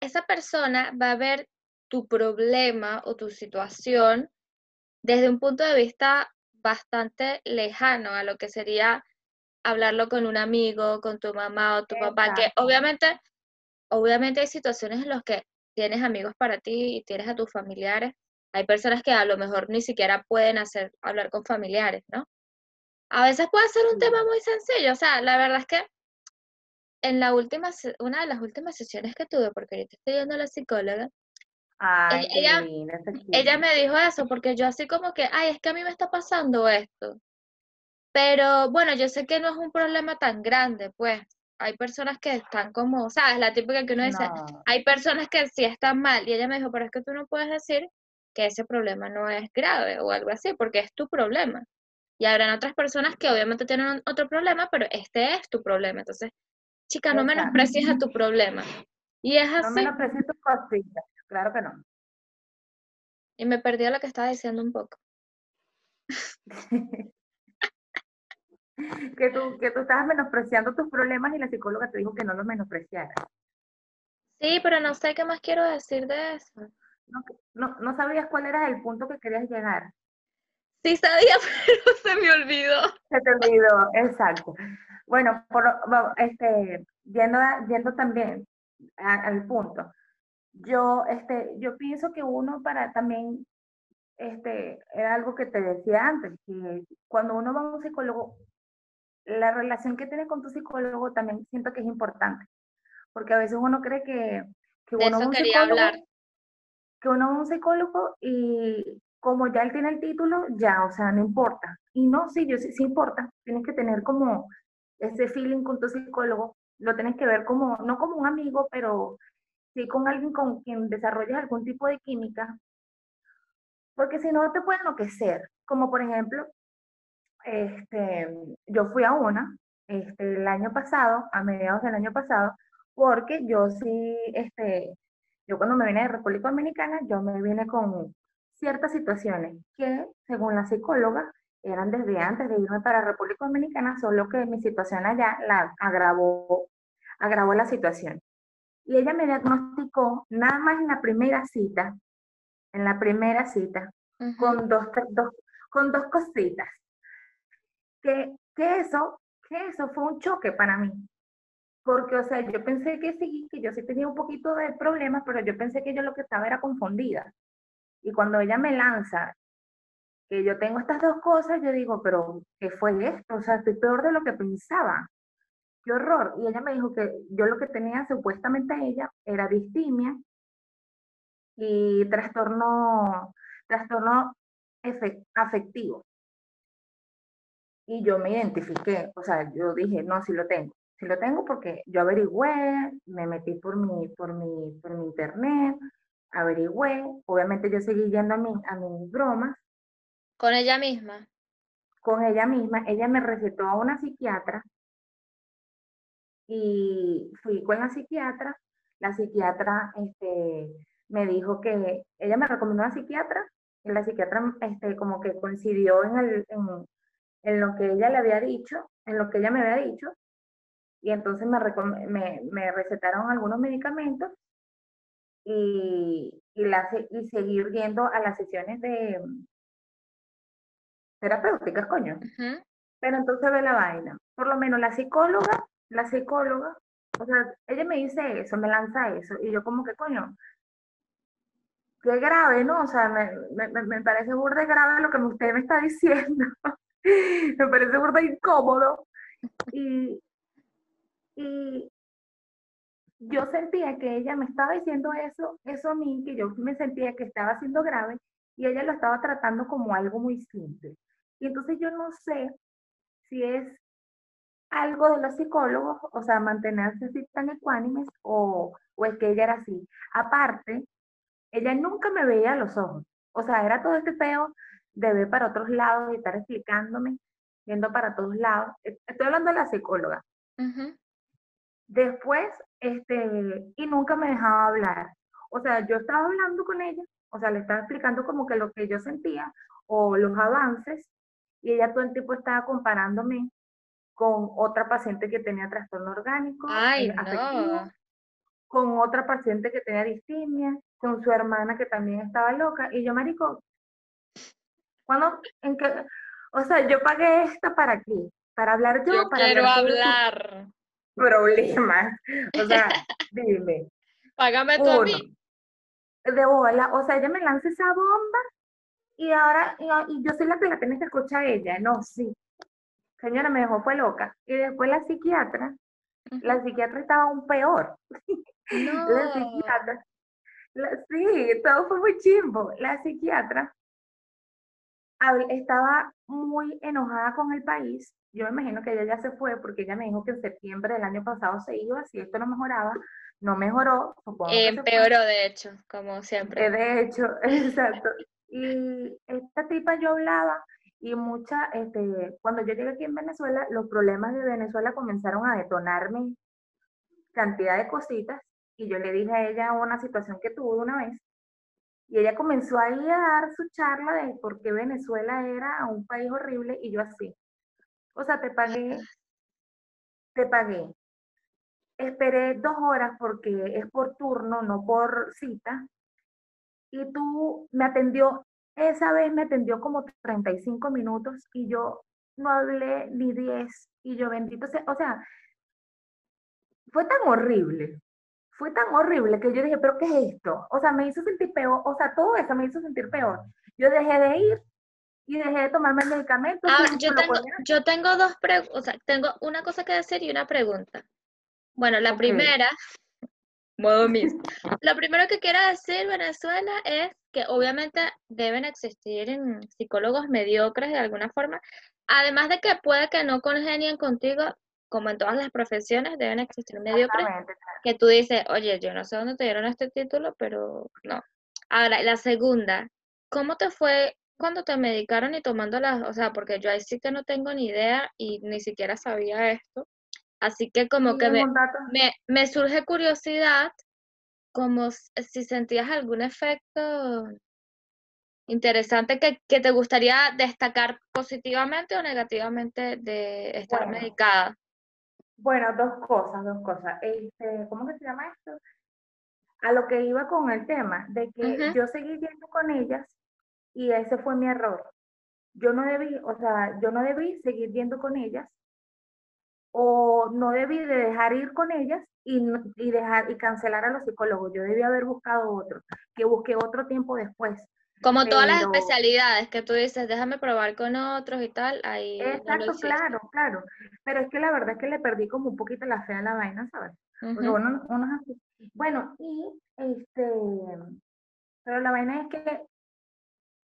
[0.00, 1.48] Esa persona va a ver
[1.88, 4.30] tu problema o tu situación
[5.02, 9.04] desde un punto de vista bastante lejano a lo que sería
[9.70, 13.20] hablarlo con un amigo, con tu mamá o tu papá, que obviamente,
[13.90, 18.12] obviamente hay situaciones en las que tienes amigos para ti y tienes a tus familiares.
[18.52, 22.24] Hay personas que a lo mejor ni siquiera pueden hacer hablar con familiares, ¿no?
[23.10, 25.86] A veces puede ser un tema muy sencillo, o sea, la verdad es que
[27.02, 30.38] en la última, una de las últimas sesiones que tuve, porque ahorita estoy yendo a
[30.38, 31.08] la psicóloga,
[32.34, 32.66] ella,
[33.32, 35.90] ella me dijo eso, porque yo así como que, ay, es que a mí me
[35.90, 37.20] está pasando esto.
[38.12, 41.20] Pero bueno, yo sé que no es un problema tan grande, pues
[41.58, 43.38] hay personas que están como, ¿sabes?
[43.38, 44.24] La típica que uno dice,
[44.64, 46.28] hay personas que sí están mal.
[46.28, 47.88] Y ella me dijo, pero es que tú no puedes decir
[48.34, 51.64] que ese problema no es grave o algo así, porque es tu problema.
[52.20, 56.00] Y habrán otras personas que obviamente tienen otro problema, pero este es tu problema.
[56.00, 56.30] Entonces,
[56.88, 58.62] chica, no menosprecies a tu problema.
[59.22, 59.62] Y es así.
[59.62, 61.84] No menosprecies tu cosita, claro que no.
[63.36, 64.98] Y me perdí lo que estaba diciendo un poco.
[69.16, 72.34] que tú, que tú estabas menospreciando tus problemas y la psicóloga te dijo que no
[72.34, 73.14] los menospreciara.
[74.40, 76.68] Sí, pero no sé qué más quiero decir de eso.
[77.54, 79.92] No, no, sabías cuál era el punto que querías llegar.
[80.84, 81.34] Sí sabía,
[81.66, 82.82] pero se me olvidó.
[83.08, 84.54] Se te olvidó, exacto.
[85.06, 85.64] Bueno, por,
[86.18, 88.46] este, yendo, yendo también
[88.96, 89.90] al punto,
[90.52, 93.44] yo, este, yo pienso que uno para también,
[94.18, 98.36] este, era algo que te decía antes, que cuando uno va a un psicólogo,
[99.28, 102.46] la relación que tienes con tu psicólogo también siento que es importante,
[103.12, 104.42] porque a veces uno cree que,
[104.86, 105.94] que uno es un psicólogo, hablar.
[107.00, 111.12] que uno es un psicólogo y como ya él tiene el título, ya, o sea,
[111.12, 111.76] no importa.
[111.92, 114.48] Y no, sí, yo sí, sí importa, tienes que tener como
[114.98, 119.18] ese feeling con tu psicólogo, lo tienes que ver como, no como un amigo, pero
[119.74, 122.56] sí con alguien con quien desarrolles algún tipo de química,
[123.94, 126.46] porque si no te puede enloquecer, como por ejemplo,
[127.48, 128.28] este,
[128.66, 129.56] yo fui a una
[129.86, 132.54] este, el año pasado, a mediados del año pasado,
[132.94, 134.94] porque yo sí, este,
[135.46, 138.14] yo cuando me vine de República Dominicana, yo me vine con
[138.54, 141.32] ciertas situaciones que, según la psicóloga,
[141.62, 146.68] eran desde antes de irme para República Dominicana, solo que mi situación allá la agravó,
[147.18, 148.20] agravó la situación.
[148.84, 151.94] Y ella me diagnosticó, nada más en la primera cita,
[152.72, 153.90] en la primera cita,
[154.38, 155.32] con, dos, dos,
[155.70, 156.68] con dos cositas.
[158.02, 160.92] Que, que, eso, que eso fue un choque para mí.
[161.82, 165.22] Porque, o sea, yo pensé que sí, que yo sí tenía un poquito de problemas,
[165.24, 167.32] pero yo pensé que yo lo que estaba era confundida.
[168.02, 169.34] Y cuando ella me lanza
[170.28, 173.36] que yo tengo estas dos cosas, yo digo, pero ¿qué fue esto?
[173.36, 175.08] O sea, estoy peor de lo que pensaba.
[175.82, 176.34] Qué horror.
[176.38, 180.14] Y ella me dijo que yo lo que tenía supuestamente ella era distimia
[181.56, 183.34] y trastorno,
[183.66, 184.34] trastorno
[185.34, 186.04] afectivo.
[187.90, 190.74] Y yo me identifiqué, o sea, yo dije, no, sí lo tengo.
[190.98, 195.74] Sí lo tengo porque yo averigüé, me metí por mi, por mi, por mi internet,
[196.30, 199.56] averigüé, obviamente yo seguí yendo a, mi, a mis bromas.
[200.36, 201.26] ¿Con ella misma?
[202.02, 202.84] Con ella misma.
[202.86, 204.62] Ella me recetó a una psiquiatra
[206.46, 208.54] y fui con la psiquiatra.
[209.00, 210.74] La psiquiatra este,
[211.08, 213.46] me dijo que ella me recomendó a una psiquiatra
[213.82, 216.86] y la psiquiatra este, como que coincidió en, el, en,
[217.42, 220.08] en, lo que ella le había dicho, en lo que ella me había dicho.
[221.00, 221.58] Y entonces me,
[222.08, 224.32] me, me recetaron algunos medicamentos
[225.44, 229.20] y, y, la, y seguir yendo a las sesiones de
[231.20, 232.18] terapéuticas, coño.
[233.00, 234.18] Pero entonces ve la vaina.
[234.34, 236.76] Por lo menos la psicóloga, la psicóloga,
[237.18, 240.34] o sea, ella me dice eso, me lanza eso, y yo como que, coño,
[242.02, 242.82] qué grave, ¿no?
[242.82, 246.46] O sea, me, me, me parece burda grave lo que usted me está diciendo.
[247.04, 249.06] Me parece burda incómodo.
[249.72, 250.20] Y,
[251.36, 251.90] y,
[253.20, 257.14] yo sentía que ella me estaba diciendo eso, eso a mí, que yo me sentía
[257.14, 258.16] que estaba siendo grave
[258.56, 260.96] y ella lo estaba tratando como algo muy simple.
[261.40, 262.50] Y entonces yo no sé
[263.28, 263.66] si es
[264.70, 269.44] algo de los psicólogos, o sea, mantenerse así tan ecuánimes o, o es que ella
[269.44, 269.88] era así.
[270.12, 270.84] Aparte,
[271.52, 273.04] ella nunca me veía los ojos.
[273.32, 274.54] O sea, era todo este peo
[274.98, 277.18] de ver para otros lados y estar explicándome,
[277.64, 278.74] viendo para todos lados.
[278.82, 280.24] Estoy hablando de la psicóloga.
[281.86, 282.48] Después,
[282.80, 285.12] este, y nunca me dejaba hablar.
[285.50, 288.72] O sea, yo estaba hablando con ella, o sea, le estaba explicando como que lo
[288.72, 289.52] que yo sentía
[289.86, 291.08] o los avances,
[291.62, 293.50] y ella todo el tiempo estaba comparándome
[294.14, 297.88] con otra paciente que tenía trastorno orgánico, Ay, no.
[298.66, 303.14] con otra paciente que tenía distimia, con su hermana que también estaba loca, y yo,
[303.14, 303.62] marico,
[305.08, 306.04] ¿cuándo, en qué?
[306.52, 308.28] O sea, yo pagué esta para qué?
[308.54, 310.66] Para hablar yo, yo para quiero hablar
[311.16, 312.14] problemas.
[312.60, 312.88] O sea,
[313.32, 313.88] dime.
[314.36, 315.34] Págame tú a mí.
[316.24, 318.38] De bola, o sea, ella me lanza esa bomba
[319.16, 319.76] y ahora,
[320.08, 321.78] y, yo soy la que la tiene que escuchar a ella.
[321.78, 322.36] No, sí.
[323.18, 324.36] Señora, me dejó, fue loca.
[324.46, 325.74] Y después la psiquiatra,
[326.42, 327.96] la psiquiatra estaba aún peor.
[328.70, 329.08] No.
[329.08, 330.04] La psiquiatra,
[331.08, 332.70] sí, todo fue muy chimbo.
[332.76, 333.74] La psiquiatra
[335.50, 339.82] estaba muy enojada con el país yo me imagino que ella ya se fue porque
[339.82, 342.94] ella me dijo que en septiembre del año pasado se iba, si esto no mejoraba,
[343.40, 344.14] no mejoró.
[344.50, 346.66] Empeoró, de hecho, como siempre.
[346.66, 348.08] Eh, de hecho, exacto.
[348.48, 350.64] Y esta tipa yo hablaba
[351.00, 355.56] y mucha, este, cuando yo llegué aquí en Venezuela, los problemas de Venezuela comenzaron a
[355.56, 356.34] detonarme
[357.32, 358.40] cantidad de cositas
[358.76, 361.18] y yo le dije a ella una situación que tuve una vez
[362.08, 366.30] y ella comenzó ahí a dar su charla de por qué Venezuela era un país
[366.30, 367.34] horrible y yo así,
[368.14, 368.98] o sea, te pagué,
[370.34, 370.86] te pagué.
[371.98, 375.86] Esperé dos horas porque es por turno, no por cita.
[376.90, 382.02] Y tú me atendió, esa vez me atendió como 35 minutos y yo
[382.36, 383.90] no hablé ni 10.
[384.04, 385.24] Y yo bendito sea, o sea,
[386.92, 388.00] fue tan horrible,
[388.58, 390.66] fue tan horrible que yo dije, pero ¿qué es esto?
[390.70, 393.40] O sea, me hizo sentir peor, o sea, todo eso me hizo sentir peor.
[393.78, 394.62] Yo dejé de ir
[395.26, 396.66] y dejé de tomarme el medicamento.
[396.98, 400.46] Yo, tengo, yo tengo dos preguntas, o sea, tengo una cosa que decir y una
[400.46, 401.04] pregunta.
[401.74, 402.68] Bueno, la primera,
[403.78, 404.42] modo mismo.
[404.82, 409.38] Lo primero que quiero decir, Venezuela, es que obviamente deben existir
[409.76, 411.60] psicólogos mediocres de alguna forma,
[412.08, 414.42] además de que puede que no congenien contigo,
[414.88, 417.26] como en todas las profesiones, deben existir mediocres,
[417.82, 421.22] que tú dices, oye, yo no sé dónde te dieron este título, pero no.
[421.68, 422.88] Ahora, la segunda,
[423.28, 427.00] ¿cómo te fue cuando te medicaron y tomando las, o sea, porque yo ahí sí
[427.00, 429.86] que no tengo ni idea y ni siquiera sabía esto.
[430.40, 431.44] Así que como que me,
[432.28, 433.72] me, surge curiosidad,
[434.52, 437.26] como si sentías algún efecto
[438.46, 444.56] interesante que, te gustaría destacar positivamente o negativamente de estar medicada.
[445.38, 446.98] Bueno, dos cosas, dos cosas.
[447.02, 448.58] Este, ¿Cómo que se llama esto?
[449.62, 453.06] a lo que iba con el tema, de que yo seguí yendo con ellas
[453.74, 454.84] y ese fue mi error.
[455.54, 458.48] Yo no debí, o sea, yo no debí seguir yendo con ellas
[459.72, 462.42] o no debí de dejar ir con ellas y,
[462.76, 464.52] y, dejar y cancelar a los psicólogos.
[464.54, 465.82] Yo debí haber buscado otro,
[466.14, 467.60] que busqué otro tiempo después.
[468.02, 472.20] Como todas las especialidades que tú dices, déjame probar con otros y tal, ahí.
[472.20, 473.64] Exacto, claro, claro.
[474.04, 476.22] Pero es que la verdad es que le perdí como un poquito la fe a
[476.22, 476.92] la vaina, ¿sabes?
[478.74, 480.30] bueno, y este,
[481.64, 482.62] pero la vaina es que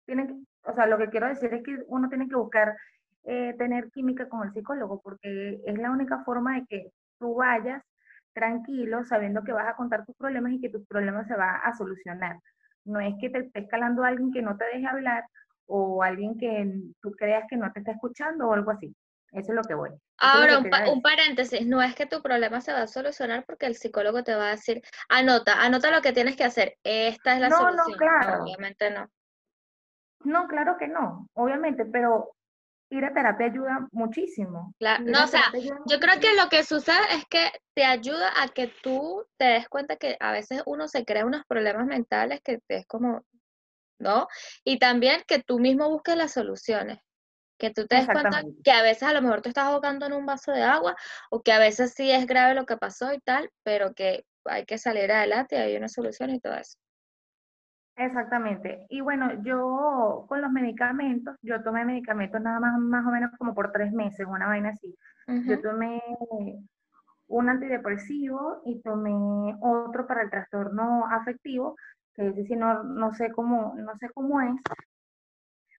[0.07, 2.77] tienen, o sea, lo que quiero decir es que uno tiene que buscar
[3.25, 7.83] eh, tener química con el psicólogo, porque es la única forma de que tú vayas
[8.33, 11.75] tranquilo, sabiendo que vas a contar tus problemas y que tus problemas se van a
[11.75, 12.39] solucionar.
[12.85, 15.25] No es que te esté escalando alguien que no te deje hablar
[15.67, 18.95] o alguien que tú creas que no te está escuchando o algo así.
[19.33, 19.91] Eso es lo que voy.
[20.19, 24.23] Ahora, un, paréntesis, no es que tu problema se va a solucionar porque el psicólogo
[24.23, 27.87] te va a decir, anota, anota lo que tienes que hacer, esta es la solución.
[27.89, 28.45] No, claro.
[28.45, 29.09] obviamente no.
[30.21, 32.37] No, claro que no, obviamente, pero
[32.91, 34.75] ir a terapia ayuda muchísimo.
[34.81, 35.53] no, o sea,
[35.87, 39.69] yo creo que lo que sucede es que te ayuda a que tú te des
[39.69, 43.25] cuenta que a veces uno se crea unos problemas mentales que es como,
[43.99, 44.29] ¿no?
[44.65, 46.99] Y también que tú mismo busques las soluciones.
[47.59, 50.13] Que tú te des cuenta que a veces a lo mejor te estás ahogando en
[50.13, 50.97] un vaso de agua
[51.31, 54.65] o que a veces sí es grave lo que pasó y tal, pero que hay
[54.67, 56.77] que salir adelante y hay una solución y todo eso.
[57.97, 58.87] Exactamente.
[58.89, 63.55] Y bueno, yo con los medicamentos, yo tomé medicamentos nada más, más o menos como
[63.55, 64.97] por tres meses, una vaina así.
[65.27, 66.03] Yo tomé
[67.29, 71.77] un antidepresivo y tomé otro para el trastorno afectivo,
[72.15, 74.55] que es decir, no, no sé cómo, no sé cómo es,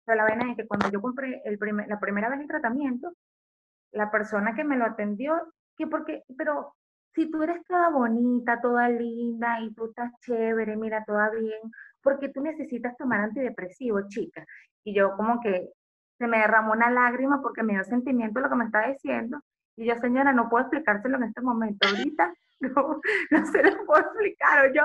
[0.05, 3.11] pero la vaina es que cuando yo compré el primer, la primera vez el tratamiento,
[3.91, 6.75] la persona que me lo atendió, que porque, pero
[7.13, 11.59] si tú eres toda bonita, toda linda y tú estás chévere, mira, toda bien,
[12.05, 14.45] porque tú necesitas tomar antidepresivo, chica.
[14.83, 15.69] Y yo como que
[16.19, 19.41] se me derramó una lágrima porque me dio sentimiento lo que me estaba diciendo.
[19.75, 21.87] Y yo, señora, no puedo explicárselo en este momento.
[21.87, 24.83] Ahorita no, no se lo puedo explicar, o yo.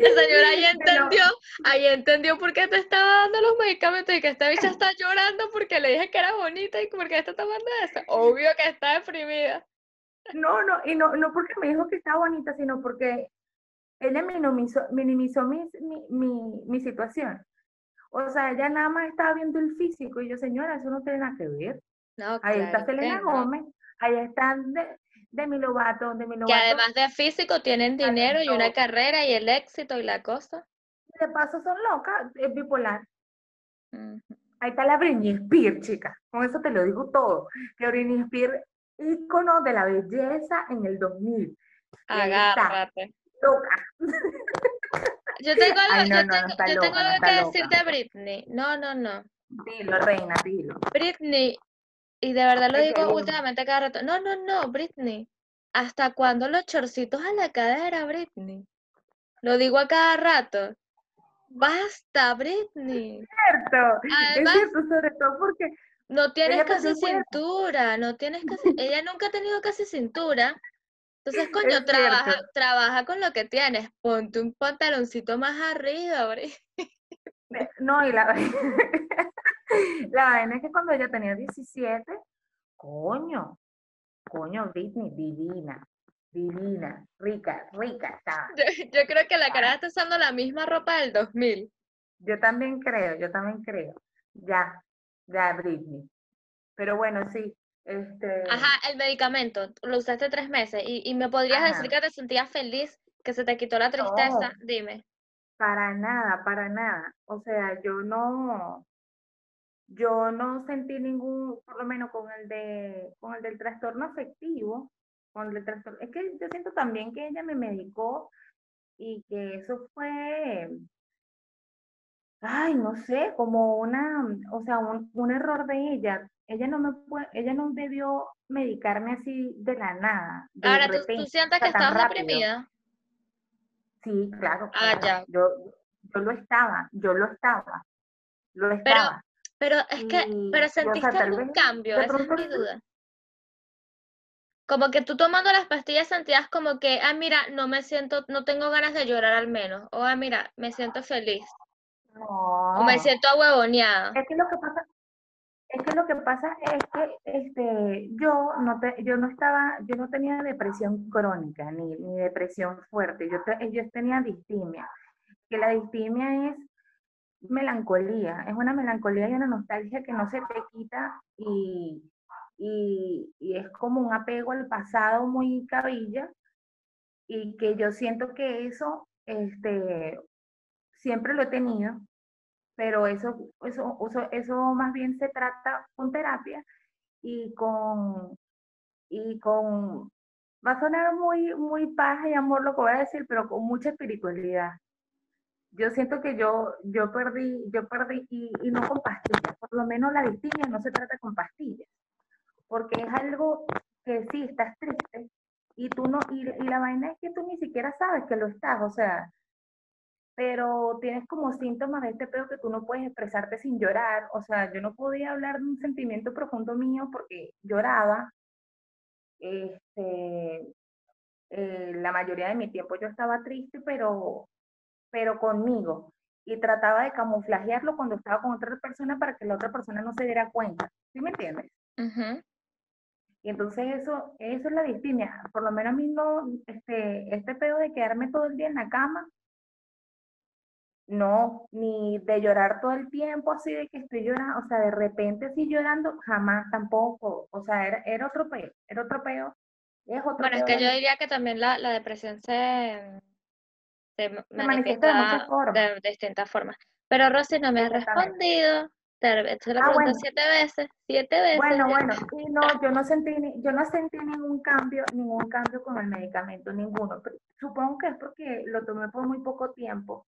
[0.00, 1.22] La señora ahí entendió,
[1.64, 5.50] ahí entendió por qué te estaba dando los medicamentos y que esta bicha está llorando
[5.52, 8.00] porque le dije que era bonita y porque está tomando eso.
[8.08, 9.66] Obvio que está deprimida.
[10.32, 13.28] No, no, y no, no porque me dijo que está bonita, sino porque
[14.02, 15.68] ella minimizó, minimizó mi,
[16.10, 16.30] mi,
[16.66, 17.40] mi, situación.
[18.10, 21.20] O sea, ella nada más estaba viendo el físico y yo, señora, eso no tiene
[21.20, 21.80] nada que ver.
[22.42, 23.64] ahí está Selena Gómez,
[24.00, 24.98] ahí están de,
[25.30, 26.46] de mi Lovato, de mi Lovato.
[26.46, 30.66] Que además de físico tienen dinero y una carrera y el éxito y la cosa.
[31.20, 33.02] De paso son locas, es bipolar.
[34.60, 36.18] Ahí está la Britney Spears, chica.
[36.30, 37.48] Con eso te lo digo todo.
[37.76, 38.62] Que Britney Spears,
[38.98, 41.56] ícono de la belleza en el 2000.
[42.08, 43.14] Agárrate.
[45.40, 46.34] Yo tengo algo, yo tengo,
[46.68, 48.44] yo tengo algo que decirte a Britney.
[48.48, 49.24] No, no, no.
[49.48, 50.78] Dilo, reina, dilo.
[50.92, 51.58] Britney,
[52.20, 54.02] y de verdad lo digo últimamente cada rato.
[54.02, 55.28] No, no, no, Britney.
[55.72, 58.66] ¿Hasta cuándo los chorcitos a la cadera, Britney?
[59.40, 60.74] Lo digo a cada rato.
[61.48, 63.20] Basta, Britney.
[63.20, 63.28] Es
[63.70, 65.70] cierto, es cierto, sobre todo porque
[66.08, 70.60] no tienes casi cintura, no tienes casi, ella nunca ha tenido casi cintura
[71.24, 73.88] entonces, coño, trabaja, trabaja con lo que tienes.
[74.00, 76.52] Ponte un pantaloncito más arriba, Bri.
[77.80, 78.34] No, y la,
[80.10, 82.04] la vaina es que cuando ella tenía 17,
[82.76, 83.58] coño,
[84.24, 85.86] coño, Britney, divina,
[86.30, 88.48] divina, rica, rica está.
[88.56, 91.70] Yo, creo que la cara está usando la misma ropa del 2000.
[92.20, 93.94] Yo también creo, yo también creo.
[94.32, 94.82] Ya,
[95.26, 96.08] ya, Britney.
[96.74, 98.44] Pero bueno, sí, este...
[98.50, 102.48] Ajá, el medicamento, lo usaste tres meses y, y me podrías decir que te sentías
[102.50, 105.04] feliz, que se te quitó la tristeza, dime.
[105.56, 107.14] Para nada, para nada.
[107.26, 108.84] O sea, yo no,
[109.86, 114.90] yo no sentí ningún, por lo menos con el de, con el del trastorno afectivo,
[115.32, 118.30] con el trastorno, es que yo siento también que ella me medicó
[118.98, 120.68] y que eso fue,
[122.42, 126.92] ay, no sé, como una, o sea, un, un error de ella ella no me
[127.08, 130.50] puede, ella no debió medicarme así de la nada.
[130.62, 132.68] Ahora, ¿tú, sientes que estabas deprimida?
[134.04, 134.70] Sí, claro.
[134.74, 135.24] Ah, ya.
[135.28, 135.48] Yo,
[136.02, 137.84] yo lo estaba, yo lo estaba.
[138.54, 139.24] Lo estaba.
[139.58, 142.80] Pero, es que, pero sentiste algún cambio, esa es mi duda.
[144.66, 148.44] Como que tú tomando las pastillas sentías como que, ah, mira, no me siento, no
[148.44, 149.88] tengo ganas de llorar al menos.
[149.92, 151.44] O, ah, mira, me siento feliz.
[152.20, 154.12] O me siento ahuevoneada.
[154.14, 154.86] Es que lo que pasa,
[155.68, 160.08] Es que lo que pasa es que este, yo, no yo no estaba, yo no
[160.10, 163.38] tenía depresión crónica ni, ni depresión fuerte, yo,
[163.70, 164.88] yo tenía distimia,
[165.48, 166.56] que la distimia es
[167.48, 172.02] melancolía, es una melancolía y una nostalgia que no se te quita y,
[172.58, 176.30] y, y es como un apego al pasado muy cabilla
[177.26, 180.20] y que yo siento que eso este,
[181.02, 182.00] siempre lo he tenido,
[182.76, 183.98] pero eso, eso,
[184.30, 186.64] eso, más bien se trata con terapia
[187.20, 188.36] y con,
[189.08, 190.10] y con,
[190.66, 193.64] va a sonar muy, muy paz y amor lo que voy a decir, pero con
[193.64, 194.72] mucha espiritualidad.
[195.72, 199.86] Yo siento que yo, yo perdí, yo perdí, y, y no con pastillas, por lo
[199.86, 201.88] menos la distinción no se trata con pastillas,
[202.68, 203.64] porque es algo
[204.04, 205.30] que sí, estás triste,
[205.76, 208.46] y tú no, y, y la vaina es que tú ni siquiera sabes que lo
[208.48, 209.30] estás, o sea,
[210.34, 214.28] pero tienes como síntomas de este pedo que tú no puedes expresarte sin llorar.
[214.32, 218.32] O sea, yo no podía hablar de un sentimiento profundo mío porque lloraba.
[219.38, 220.74] Este,
[221.50, 224.48] eh, la mayoría de mi tiempo yo estaba triste, pero,
[225.10, 226.12] pero conmigo.
[226.44, 230.12] Y trataba de camuflajearlo cuando estaba con otra persona para que la otra persona no
[230.14, 230.88] se diera cuenta.
[231.12, 231.70] ¿Sí me entiendes?
[233.44, 235.42] Y entonces eso, eso es la distimia.
[235.52, 238.74] Por lo menos a mí no, este, este pedo de quedarme todo el día en
[238.74, 239.26] la cama,
[241.12, 244.90] no, ni de llorar todo el tiempo así de que estoy llorando, o sea, de
[244.90, 249.54] repente así llorando, jamás tampoco, o sea, era, era otro peo, era otro peo.
[250.06, 253.20] Es otro bueno, es que yo diría que también la, la depresión se,
[254.16, 256.76] se, manifiesta, de, distintas formas.
[257.08, 258.88] Pero Rosy no me ha respondido.
[259.20, 261.58] Te lo ah, siete veces, siete veces.
[261.58, 265.96] Bueno, bueno, sí, no, yo no sentí, yo no sentí ningún cambio, ningún cambio con
[265.98, 267.22] el medicamento, ninguno.
[267.60, 270.26] supongo que es porque lo tomé por muy poco tiempo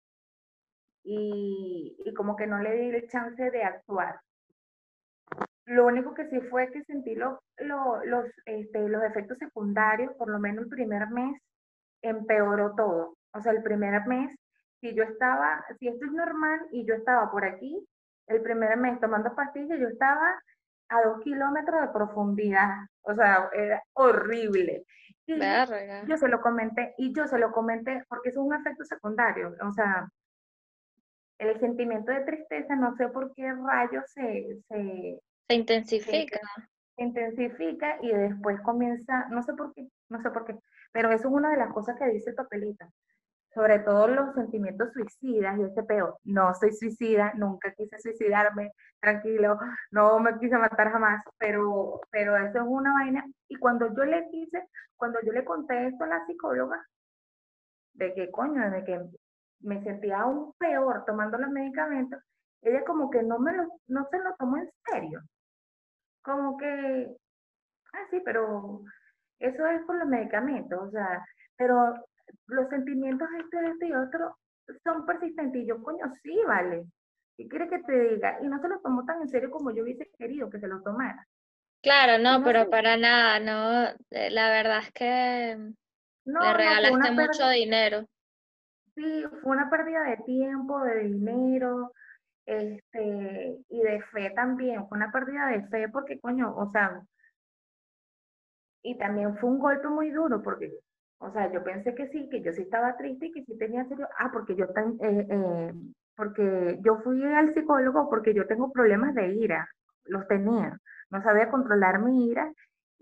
[1.05, 4.21] y, y como que no le di el chance de actuar.
[5.67, 10.39] Lo único que sí fue que sentí los, los, este, los efectos secundarios, por lo
[10.39, 11.41] menos el primer mes,
[12.03, 13.17] empeoró todo.
[13.33, 14.37] O sea, el primer mes,
[14.81, 17.87] si yo estaba, si esto es normal y yo estaba por aquí,
[18.27, 20.39] el primer mes tomando pastillas, yo estaba
[20.91, 22.87] a dos kilómetros de profundidad.
[23.03, 24.85] O sea, era horrible.
[25.27, 25.39] Y
[26.07, 29.55] yo se lo comenté, y yo se lo comenté porque es un efecto secundario.
[29.63, 30.07] O sea,
[31.39, 36.41] el sentimiento de tristeza, no sé por qué rayos se, se, se intensifica.
[36.97, 40.57] Se, intensifica y después comienza, no sé por qué, no sé por qué,
[40.93, 42.87] pero eso es una de las cosas que dice el papelito.
[43.53, 46.19] Sobre todo los sentimientos suicidas y ese peor.
[46.25, 49.59] No soy suicida, nunca quise suicidarme, tranquilo,
[49.93, 53.25] no me quise matar jamás, pero, pero eso es una vaina.
[53.49, 54.61] Y cuando yo le quise,
[54.97, 56.85] cuando yo le conté esto a la psicóloga,
[57.93, 59.01] de que coño, de que
[59.65, 62.21] me sentía aún peor tomando los medicamentos,
[62.63, 65.21] ella como que no, me lo, no se lo tomó en serio.
[66.23, 67.17] Como que,
[67.93, 68.81] ah, sí, pero
[69.39, 71.25] eso es por los medicamentos, o sea,
[71.57, 71.95] pero
[72.47, 74.37] los sentimientos este, este y otro
[74.83, 75.63] son persistentes.
[75.63, 76.87] Y yo, coño, sí, vale.
[77.37, 78.39] ¿Qué quiere que te diga?
[78.41, 80.83] Y no se lo tomó tan en serio como yo hubiese querido que se lo
[80.83, 81.27] tomara.
[81.83, 83.89] Claro, no, pero para nada, no.
[84.11, 85.57] Eh, la verdad es que
[86.25, 88.07] no, le regalaste mucho dinero.
[88.97, 91.93] Sí, fue una pérdida de tiempo, de dinero,
[92.47, 94.87] este, y de fe también.
[94.89, 97.03] Fue una pérdida de fe porque, coño, o sea,
[98.83, 100.73] y también fue un golpe muy duro porque,
[101.19, 103.85] o sea, yo pensé que sí, que yo sí estaba triste y que sí tenía
[103.87, 104.09] serio.
[104.19, 105.73] Ah, porque yo tan, eh, eh,
[106.17, 109.69] porque yo fui al psicólogo porque yo tengo problemas de ira,
[110.05, 110.79] los tenía.
[111.11, 112.53] No sabía controlar mi ira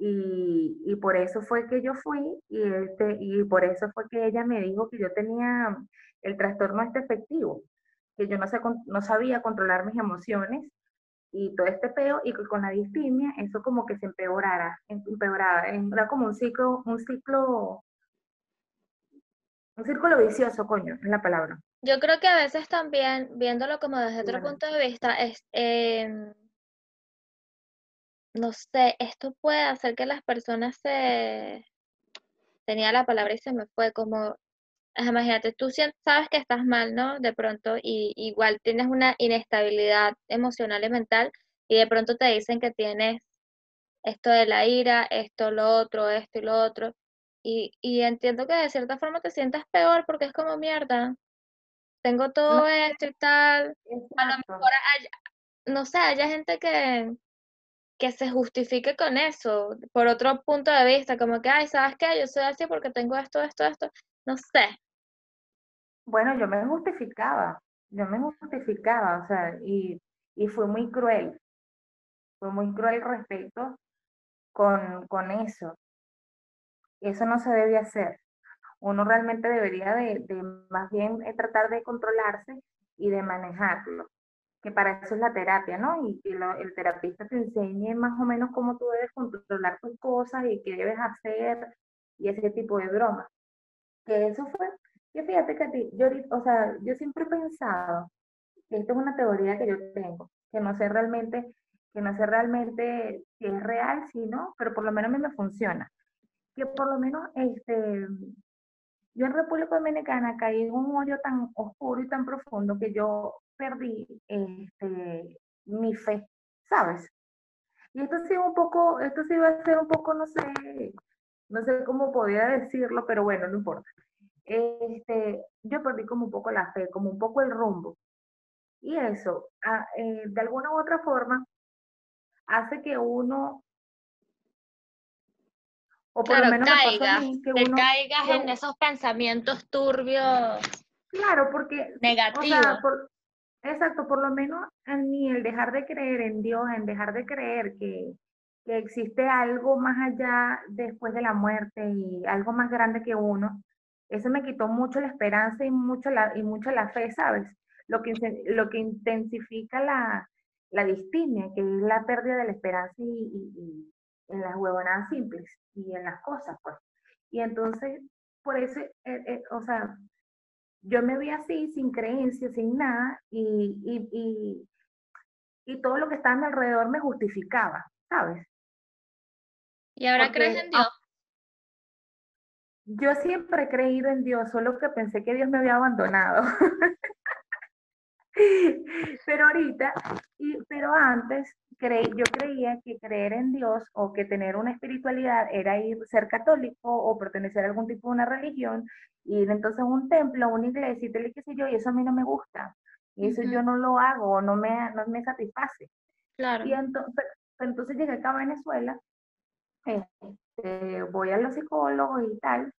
[0.05, 4.27] y, y, por eso fue que yo fui y, este, y por eso fue que
[4.27, 5.77] ella me dijo que yo tenía
[6.23, 7.63] el trastorno este efectivo,
[8.17, 10.69] que yo no, sé, no sabía controlar mis emociones
[11.31, 16.09] y todo este peo y con la distimia eso como que se empeorara, empeoraba, era
[16.09, 17.85] como un ciclo, un ciclo,
[19.77, 21.61] un círculo vicioso, coño, es la palabra.
[21.81, 26.33] Yo creo que a veces también, viéndolo como desde otro punto de vista, es, eh,
[28.35, 31.65] no sé, esto puede hacer que las personas se...
[32.67, 34.37] Tenía la palabra y se me fue como,
[34.97, 37.19] imagínate, tú sabes que estás mal, ¿no?
[37.21, 41.33] De pronto, y igual tienes una inestabilidad emocional y mental,
[41.69, 43.21] y de pronto te dicen que tienes
[44.05, 46.95] esto de la ira, esto, lo otro, esto y lo otro,
[47.43, 51.15] y, y entiendo que de cierta forma te sientas peor porque es como mierda,
[52.03, 53.77] tengo todo esto y tal,
[54.17, 54.71] a lo mejor,
[55.67, 57.13] no sé, hay gente que
[57.99, 62.19] que se justifique con eso, por otro punto de vista, como que, ay, ¿sabes qué?
[62.21, 63.91] Yo soy así porque tengo esto, esto, esto,
[64.27, 64.77] no sé.
[66.05, 70.01] Bueno, yo me justificaba, yo me justificaba, o sea, y,
[70.35, 71.39] y fue muy cruel,
[72.39, 73.79] fue muy cruel respecto
[74.53, 75.77] con, con eso.
[77.01, 78.21] Eso no se debe hacer.
[78.81, 80.25] Uno realmente debería de,
[80.69, 82.61] más bien eh, tratar de controlarse
[82.97, 84.09] y de manejarlo,
[84.63, 86.07] que para eso es la terapia, ¿no?
[86.07, 90.45] Y que el terapista te enseñe más o menos cómo tú debes controlar tus cosas
[90.47, 91.75] y qué debes hacer
[92.19, 93.27] y ese tipo de bromas.
[94.05, 94.69] Que eso fue,
[95.13, 98.11] que fíjate que a ti, yo, o sea, yo siempre he pensado,
[98.69, 101.53] que esto es una teoría que yo tengo, que no sé realmente,
[101.93, 105.23] que no sé realmente si es real, si no, pero por lo menos a mí
[105.23, 105.91] me funciona.
[106.55, 108.07] Que por lo menos este,
[109.15, 113.35] yo en República Dominicana caí en un hoyo tan oscuro y tan profundo que yo
[113.63, 116.27] perdí este, mi fe,
[116.69, 117.09] ¿sabes?
[117.95, 120.93] Y esto sí un poco, esto sí va a ser un poco, no sé,
[121.49, 123.89] no sé cómo podía decirlo, pero bueno, no importa.
[124.45, 127.97] Este, yo perdí como un poco la fe, como un poco el rumbo.
[128.81, 131.47] Y eso, ah, eh, de alguna u otra forma,
[132.47, 133.63] hace que uno
[136.15, 140.61] o por lo menos caigas, que te caigas en esos pensamientos turbios.
[141.09, 141.95] Claro, porque...
[142.01, 143.12] Negativos.
[143.63, 147.25] Exacto, por lo menos en mí el dejar de creer en Dios, en dejar de
[147.25, 148.13] creer que,
[148.65, 153.63] que existe algo más allá después de la muerte y algo más grande que uno,
[154.09, 157.47] eso me quitó mucho la esperanza y mucho la, y mucho la fe, ¿sabes?
[157.89, 158.13] Lo que,
[158.47, 160.29] lo que intensifica la,
[160.71, 163.89] la distimia, que es la pérdida de la esperanza y,
[164.29, 165.45] en las huevonadas simples
[165.75, 166.77] y en las cosas, pues.
[167.31, 168.03] Y entonces,
[168.43, 169.97] por eso, eh, eh, o sea,
[170.83, 174.69] yo me vi así, sin creencia, sin nada, y, y,
[175.67, 178.47] y, todo lo que estaba a mi alrededor me justificaba, ¿sabes?
[179.95, 180.89] ¿Y ahora crees en Dios?
[182.85, 186.43] Yo siempre he creído en Dios, solo que pensé que Dios me había abandonado.
[189.27, 189.93] pero ahorita,
[190.39, 195.79] y, pero antes, yo creía que creer en Dios o que tener una espiritualidad era
[195.79, 198.87] ir, ser católico o pertenecer a algún tipo de una religión,
[199.25, 201.89] ir entonces a un templo, a una iglesia y tal qué sé yo, y eso
[201.89, 202.77] a mí no me gusta.
[203.17, 205.91] Y eso yo no lo hago, no me, no me satisface.
[206.37, 206.65] Claro.
[206.65, 207.25] Y entonces,
[207.59, 208.99] entonces llegué acá a Venezuela,
[209.85, 212.73] este, voy a los psicólogos y tal,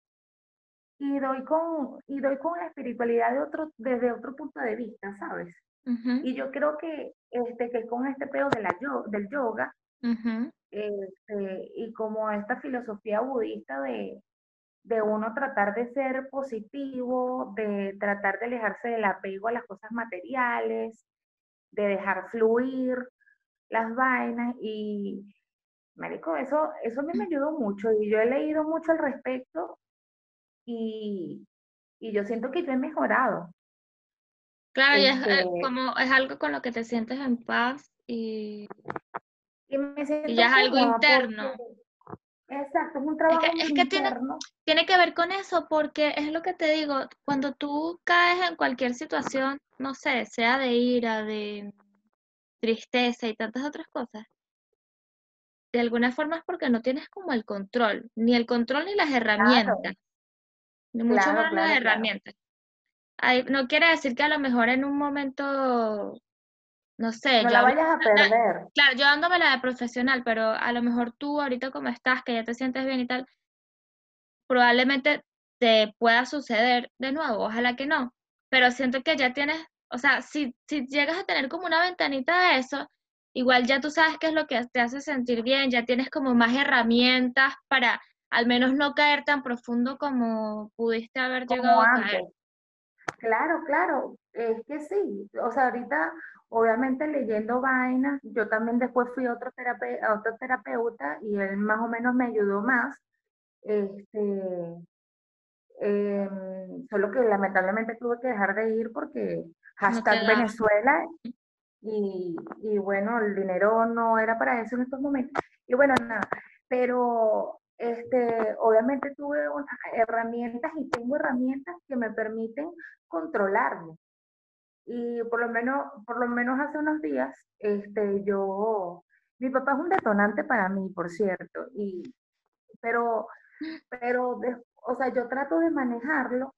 [1.03, 5.13] y doy con, y doy con la espiritualidad de otro, desde otro punto de vista,
[5.17, 5.53] ¿sabes?
[6.23, 8.73] Y yo creo que, este, que con este pedo de la,
[9.07, 9.75] del yoga,
[10.71, 14.21] este, y como esta filosofía budista de,
[14.83, 19.91] de uno tratar de ser positivo, de tratar de alejarse del apego a las cosas
[19.91, 21.05] materiales,
[21.71, 22.97] de dejar fluir
[23.67, 25.21] las vainas y,
[25.95, 29.79] marico, eso, eso a mí me ayudó mucho y yo he leído mucho al respecto
[30.65, 31.45] y,
[31.99, 33.49] y yo siento que yo he mejorado.
[34.73, 37.91] Claro, y es, eh, este como, es algo con lo que te sientes en paz
[38.07, 38.67] y,
[39.67, 41.53] y, me siento ya es algo interno.
[42.47, 44.37] exacto, es un trabajo es que, interno.
[44.39, 48.49] Tiene, tiene que ver con eso, porque es lo que te digo, cuando tú caes
[48.49, 51.71] en cualquier situación, no sé, sea de ira, de
[52.59, 54.25] tristeza y tantas otras cosas,
[55.73, 59.11] de alguna forma es porque no tienes como el control, ni el control ni las
[59.11, 59.95] herramientas,
[60.93, 62.35] mucho menos las herramientas
[63.49, 66.19] no quiere decir que a lo mejor en un momento,
[66.97, 67.43] no sé.
[67.43, 68.67] No la vayas a perder.
[68.73, 72.33] Claro, yo dándome la de profesional, pero a lo mejor tú ahorita como estás, que
[72.33, 73.25] ya te sientes bien y tal,
[74.47, 75.23] probablemente
[75.59, 78.13] te pueda suceder de nuevo, ojalá que no.
[78.49, 82.49] Pero siento que ya tienes, o sea, si, si llegas a tener como una ventanita
[82.49, 82.89] de eso,
[83.33, 86.35] igual ya tú sabes qué es lo que te hace sentir bien, ya tienes como
[86.35, 88.01] más herramientas para
[88.33, 92.23] al menos no caer tan profundo como pudiste haber llegado a caer.
[93.19, 95.29] Claro, claro, es que sí.
[95.41, 96.11] O sea, ahorita,
[96.49, 99.51] obviamente leyendo vainas, yo también después fui a otro,
[100.01, 102.97] a otro terapeuta y él más o menos me ayudó más.
[103.61, 104.19] Este,
[105.79, 109.43] em, solo que lamentablemente tuve que dejar de ir porque
[109.75, 111.05] hashtag Venezuela
[111.81, 115.43] y, y bueno, el dinero no era para eso en estos momentos.
[115.67, 116.27] Y bueno, nada,
[116.67, 119.39] pero este, obviamente tuve
[119.93, 122.71] herramientas y tengo herramientas que me permiten
[123.07, 123.97] controlarme.
[124.85, 129.03] Y por lo menos, por lo menos hace unos días, este, yo,
[129.39, 132.03] mi papá es un detonante para mí, por cierto, y,
[132.79, 133.27] pero,
[133.89, 134.39] pero,
[134.75, 136.53] o sea, yo trato de manejarlo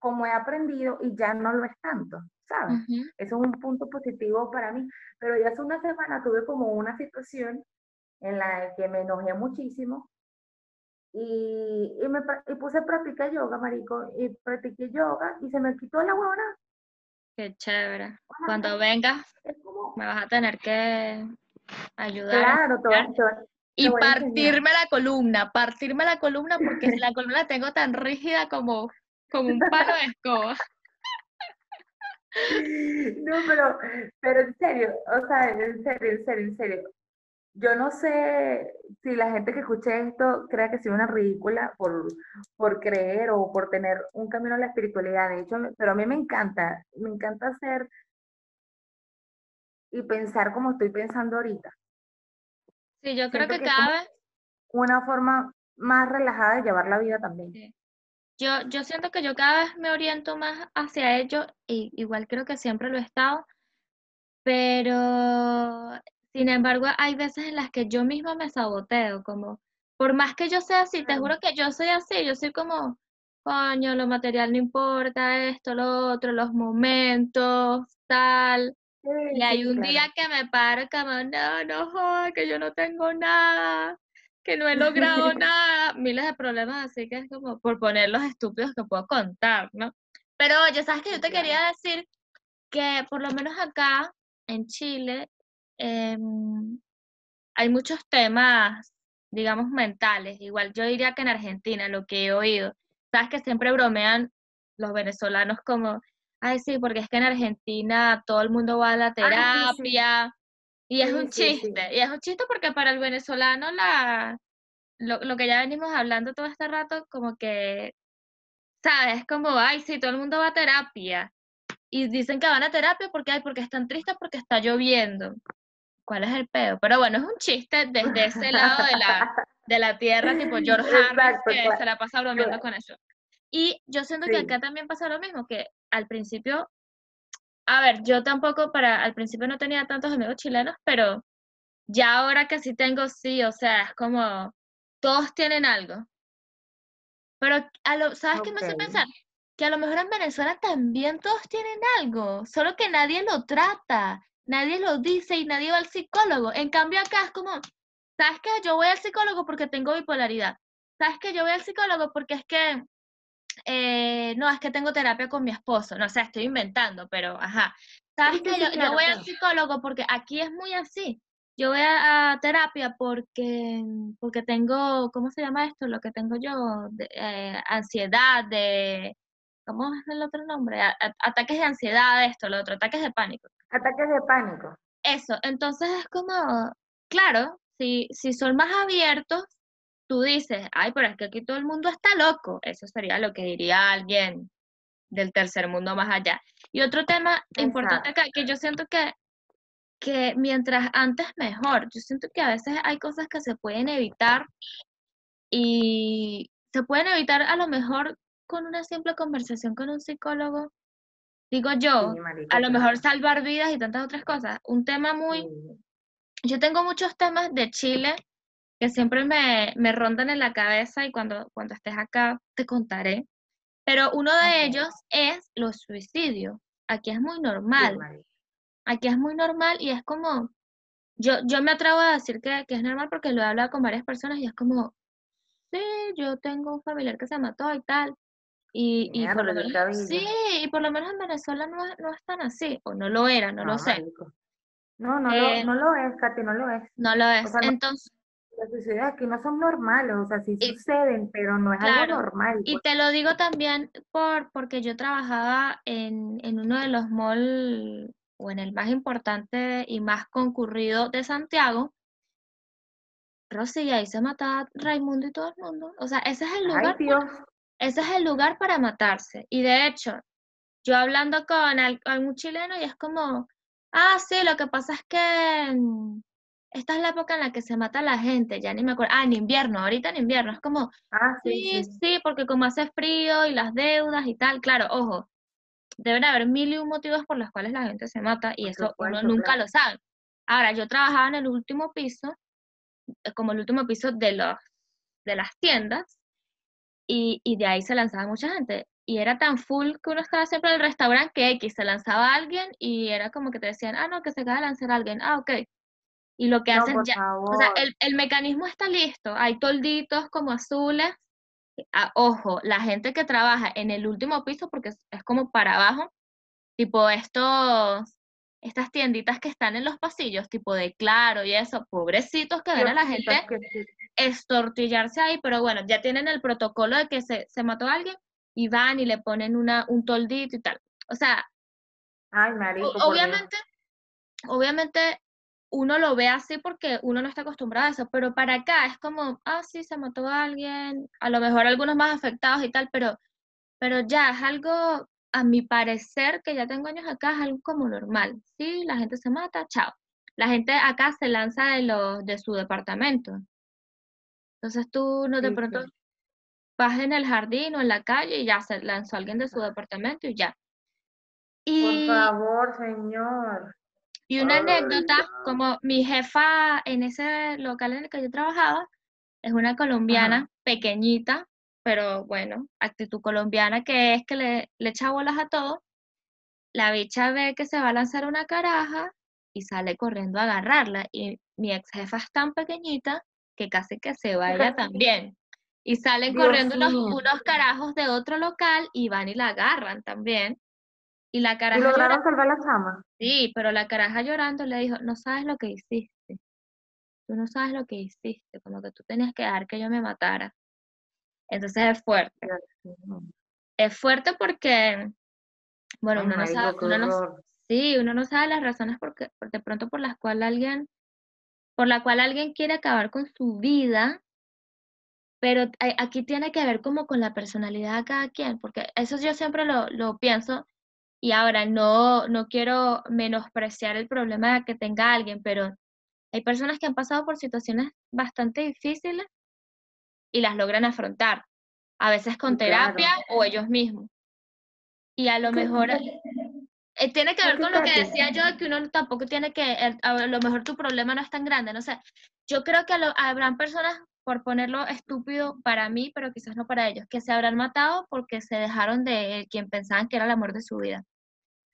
[0.00, 2.78] como he aprendido y ya no lo es tanto, ¿sabes?
[3.16, 4.88] Eso es un punto positivo para mí,
[5.18, 7.62] pero ya hace una semana tuve como una situación
[8.22, 10.10] en la que me enojé muchísimo
[11.12, 15.76] y, y, me, y puse a practicar yoga, marico, y practiqué yoga y se me
[15.76, 16.56] quitó la huevona.
[17.36, 18.18] Qué chévere.
[18.46, 19.24] Cuando venga.
[19.44, 21.26] Es como, Me vas a tener que
[21.96, 22.44] ayudar.
[22.44, 22.92] Claro, todo,
[23.74, 28.90] y partirme la columna, partirme la columna porque la columna la tengo tan rígida como,
[29.30, 30.56] como un palo de escoba.
[32.34, 33.78] No, pero,
[34.20, 36.82] pero en serio, o sea, en serio, en serio, en serio.
[37.54, 38.72] Yo no sé
[39.02, 42.08] si la gente que escuche esto crea que soy una ridícula por,
[42.56, 45.28] por creer o por tener un camino a la espiritualidad.
[45.28, 47.88] De hecho, pero a mí me encanta, me encanta hacer
[49.90, 51.70] y pensar como estoy pensando ahorita.
[53.02, 54.10] Sí, yo creo que cada vez...
[54.68, 57.74] Una forma más relajada de llevar la vida también.
[58.38, 62.46] Yo, yo siento que yo cada vez me oriento más hacia ello, y igual creo
[62.46, 63.46] que siempre lo he estado,
[64.42, 65.92] pero
[66.32, 69.60] sin embargo hay veces en las que yo misma me saboteo, como
[69.96, 72.98] por más que yo sea así, te juro que yo soy así, yo soy como,
[73.44, 78.76] coño, lo material no importa, esto, lo otro, los momentos, tal,
[79.34, 83.12] y hay un día que me paro como, no, no joda, que yo no tengo
[83.12, 83.98] nada,
[84.44, 88.22] que no he logrado nada, miles de problemas, así que es como por poner los
[88.22, 89.92] estúpidos que puedo contar, ¿no?
[90.36, 92.08] Pero oye, ¿sabes que Yo te quería decir
[92.70, 94.12] que por lo menos acá
[94.46, 95.28] en Chile
[95.78, 96.78] em,
[97.54, 98.92] hay muchos temas,
[99.30, 100.40] digamos, mentales.
[100.40, 102.74] Igual yo diría que en Argentina, lo que he oído,
[103.12, 104.32] sabes que siempre bromean
[104.78, 106.00] los venezolanos como,
[106.40, 110.34] ay, sí, porque es que en Argentina todo el mundo va a la terapia
[110.88, 114.38] y es un chiste, y es un chiste porque para el venezolano la,
[114.98, 117.94] lo, que ya venimos hablando todo este rato, como que,
[118.82, 119.24] ¿sabes?
[119.26, 121.32] Como, ay, sí, todo el mundo va a terapia.
[121.90, 125.34] Y dicen que van a terapia porque, ay, porque están tristes porque está lloviendo.
[126.12, 126.78] ¿Cuál es el pedo?
[126.78, 129.34] Pero bueno, es un chiste desde ese lado de la,
[129.66, 132.94] de la tierra, tipo George Harris, que se la pasa bromeando con eso.
[133.50, 136.68] Y yo siento que acá también pasa lo mismo, que al principio,
[137.66, 141.24] a ver, yo tampoco para, al principio no tenía tantos amigos chilenos, pero
[141.86, 144.52] ya ahora que sí tengo, sí, o sea, es como,
[145.00, 145.94] todos tienen algo.
[147.38, 149.06] Pero, a lo, ¿sabes qué me hace pensar?
[149.56, 154.22] Que a lo mejor en Venezuela también todos tienen algo, solo que nadie lo trata,
[154.46, 156.52] nadie lo dice y nadie va al psicólogo.
[156.52, 157.52] En cambio acá es como,
[158.18, 158.50] ¿sabes qué?
[158.64, 160.56] Yo voy al psicólogo porque tengo bipolaridad.
[160.98, 161.32] ¿Sabes qué?
[161.32, 162.84] Yo voy al psicólogo porque es que
[163.64, 167.74] eh, no, es que tengo terapia con mi esposo, no sé, estoy inventando, pero ajá.
[168.16, 171.20] ¿Sabes que yo, voy al psicólogo porque aquí es muy así.
[171.56, 173.82] Yo voy a, terapia porque,
[174.18, 175.86] porque tengo, ¿cómo se llama esto?
[175.86, 179.16] Lo que tengo yo, de, eh, ansiedad, de,
[179.72, 180.80] ¿cómo es el otro nombre?
[181.18, 183.48] ataques de ansiedad, esto, lo otro, ataques de pánico.
[183.70, 184.74] Ataques de pánico.
[185.02, 186.72] Eso, entonces es como,
[187.08, 189.44] claro, si, si son más abiertos,
[190.06, 192.58] tú dices, ay, pero es que aquí todo el mundo está loco.
[192.62, 194.50] Eso sería lo que diría alguien
[195.10, 196.40] del tercer mundo más allá.
[196.70, 199.12] Y otro tema importante acá, que yo siento que,
[199.98, 204.46] que mientras antes mejor, yo siento que a veces hay cosas que se pueden evitar
[205.50, 208.16] y se pueden evitar a lo mejor
[208.46, 210.72] con una simple conversación con un psicólogo.
[211.50, 212.14] Digo yo,
[212.48, 214.58] a lo mejor salvar vidas y tantas otras cosas.
[214.64, 215.46] Un tema muy...
[216.44, 218.16] Yo tengo muchos temas de Chile
[218.80, 223.26] que siempre me, me, rondan en la cabeza y cuando, cuando estés acá te contaré.
[223.84, 226.58] Pero uno de ellos es los suicidios.
[226.88, 228.24] Aquí es muy normal.
[228.84, 230.50] Aquí es muy normal y es como,
[231.16, 233.82] yo, yo me atrevo a decir que, que es normal porque lo he hablado con
[233.82, 234.94] varias personas y es como,
[235.72, 235.80] sí,
[236.16, 238.14] yo tengo un familiar que se mató y tal.
[238.74, 240.26] Y, y por lo menos, sí,
[240.62, 243.52] y por lo menos en Venezuela no, no es tan así, o no lo era,
[243.52, 244.02] no, lo sé.
[244.96, 246.82] No, no, lo, eh, no lo es, Katy, no lo es.
[246.96, 247.52] No lo es.
[247.60, 248.10] Entonces,
[248.56, 252.60] las suicidios aquí no son normales, o sea, sí suceden, pero no es algo normal.
[252.64, 252.82] Y pues.
[252.82, 258.50] te lo digo también por, porque yo trabajaba en, en uno de los malls, o
[258.50, 261.92] en el más importante y más concurrido de Santiago,
[263.50, 265.92] Rosy, y ahí se mataba Raimundo y todo el mundo.
[265.98, 266.96] O sea, ese es el lugar.
[267.82, 269.46] Ese es el lugar para matarse.
[269.50, 270.12] Y de hecho,
[270.84, 273.48] yo hablando con algún chileno y es como,
[273.92, 275.76] ah, sí, lo que pasa es que
[276.70, 279.12] esta es la época en la que se mata la gente, ya ni me acuerdo,
[279.16, 283.46] ah, en invierno, ahorita en invierno, es como, ah, sí, sí, porque como hace frío
[283.46, 285.28] y las deudas y tal, claro, ojo,
[285.98, 288.94] deben haber mil y un motivos por los cuales la gente se mata y eso
[288.96, 289.98] uno nunca lo sabe.
[290.46, 292.32] Ahora, yo trabajaba en el último piso,
[293.24, 294.56] eh, como el último piso de, los,
[295.26, 296.21] de las tiendas,
[297.12, 298.86] y, y de ahí se lanzaba mucha gente.
[299.06, 302.34] Y era tan full que uno estaba siempre en el restaurante que X se lanzaba
[302.34, 305.20] alguien y era como que te decían, ah, no, que se acaba de lanzar alguien,
[305.20, 305.50] ah, ok
[306.38, 310.50] y lo que hacen ya, o sea, el, el, mecanismo está listo, hay tolditos como
[310.50, 311.14] azules,
[311.92, 316.10] ah, ojo, la gente que trabaja en el último piso, porque es, como para abajo,
[316.76, 318.12] tipo estos,
[318.62, 322.88] estas tienditas que están en los pasillos, tipo de claro y eso, pobrecitos que ven
[322.88, 323.30] a la gente
[324.16, 328.16] estortillarse ahí, pero bueno, ya tienen el protocolo de que se, se mató a alguien
[328.54, 330.78] y van y le ponen una, un toldito y tal.
[331.08, 331.44] O sea,
[332.30, 333.56] Ay, marico, obviamente,
[334.48, 335.20] obviamente
[335.70, 338.98] uno lo ve así porque uno no está acostumbrado a eso, pero para acá es
[338.98, 342.90] como, ah, sí, se mató a alguien, a lo mejor algunos más afectados y tal,
[342.92, 343.18] pero,
[343.78, 347.88] pero ya es algo, a mi parecer, que ya tengo años acá, es algo como
[347.88, 348.84] normal, ¿sí?
[348.84, 349.92] La gente se mata, chao.
[350.36, 353.38] La gente acá se lanza de, los, de su departamento.
[354.62, 355.84] Entonces tú no de pronto
[356.78, 359.60] vas en el jardín o en la calle y ya se lanzó alguien de su
[359.60, 360.56] departamento y ya.
[361.66, 363.74] Y, Por favor, señor.
[364.28, 368.88] Y una anécdota, como mi jefa en ese local en el que yo trabajaba,
[369.42, 371.48] es una colombiana pequeñita,
[371.82, 375.82] pero bueno, actitud colombiana que es que le, le echa bolas a todo.
[376.72, 379.10] La bicha ve que se va a lanzar una caraja
[379.52, 381.06] y sale corriendo a agarrarla.
[381.10, 383.24] Y mi ex jefa es tan pequeñita
[383.62, 385.36] que casi que se va ella también.
[385.84, 390.60] Y salen corriendo unos, unos, carajos de otro local y van y la agarran también.
[391.32, 391.80] Y la caraja.
[391.80, 393.02] ¿Y lograron salvar la chama?
[393.18, 396.38] Sí, pero la caraja llorando le dijo: No sabes lo que hiciste.
[397.26, 398.60] Tú no sabes lo que hiciste.
[398.62, 400.54] Como que tú tenías que dar que yo me matara.
[401.48, 402.48] Entonces es fuerte.
[403.76, 405.10] Es fuerte porque,
[406.00, 407.36] bueno, uno no sabe, uno no,
[407.68, 410.88] sí, uno no sabe las razones porque, de pronto por las cuales alguien,
[411.74, 414.22] por la cual alguien quiere acabar con su vida,
[415.40, 419.34] pero aquí tiene que ver como con la personalidad de cada quien, porque eso yo
[419.34, 420.66] siempre lo, lo pienso,
[421.20, 425.72] y ahora no, no quiero menospreciar el problema que tenga alguien, pero
[426.32, 429.26] hay personas que han pasado por situaciones bastante difíciles
[430.32, 431.44] y las logran afrontar,
[432.00, 434.08] a veces con terapia o ellos mismos.
[435.16, 435.90] Y a lo mejor
[436.96, 440.26] eh, tiene que ver con lo que decía yo, que uno tampoco tiene que, a
[440.26, 442.00] lo mejor tu problema no es tan grande, no sé.
[442.46, 447.06] Yo creo que habrán personas, por ponerlo estúpido para mí, pero quizás no para ellos,
[447.08, 450.62] que se habrán matado porque se dejaron de quien pensaban que era el amor de
[450.62, 451.04] su vida.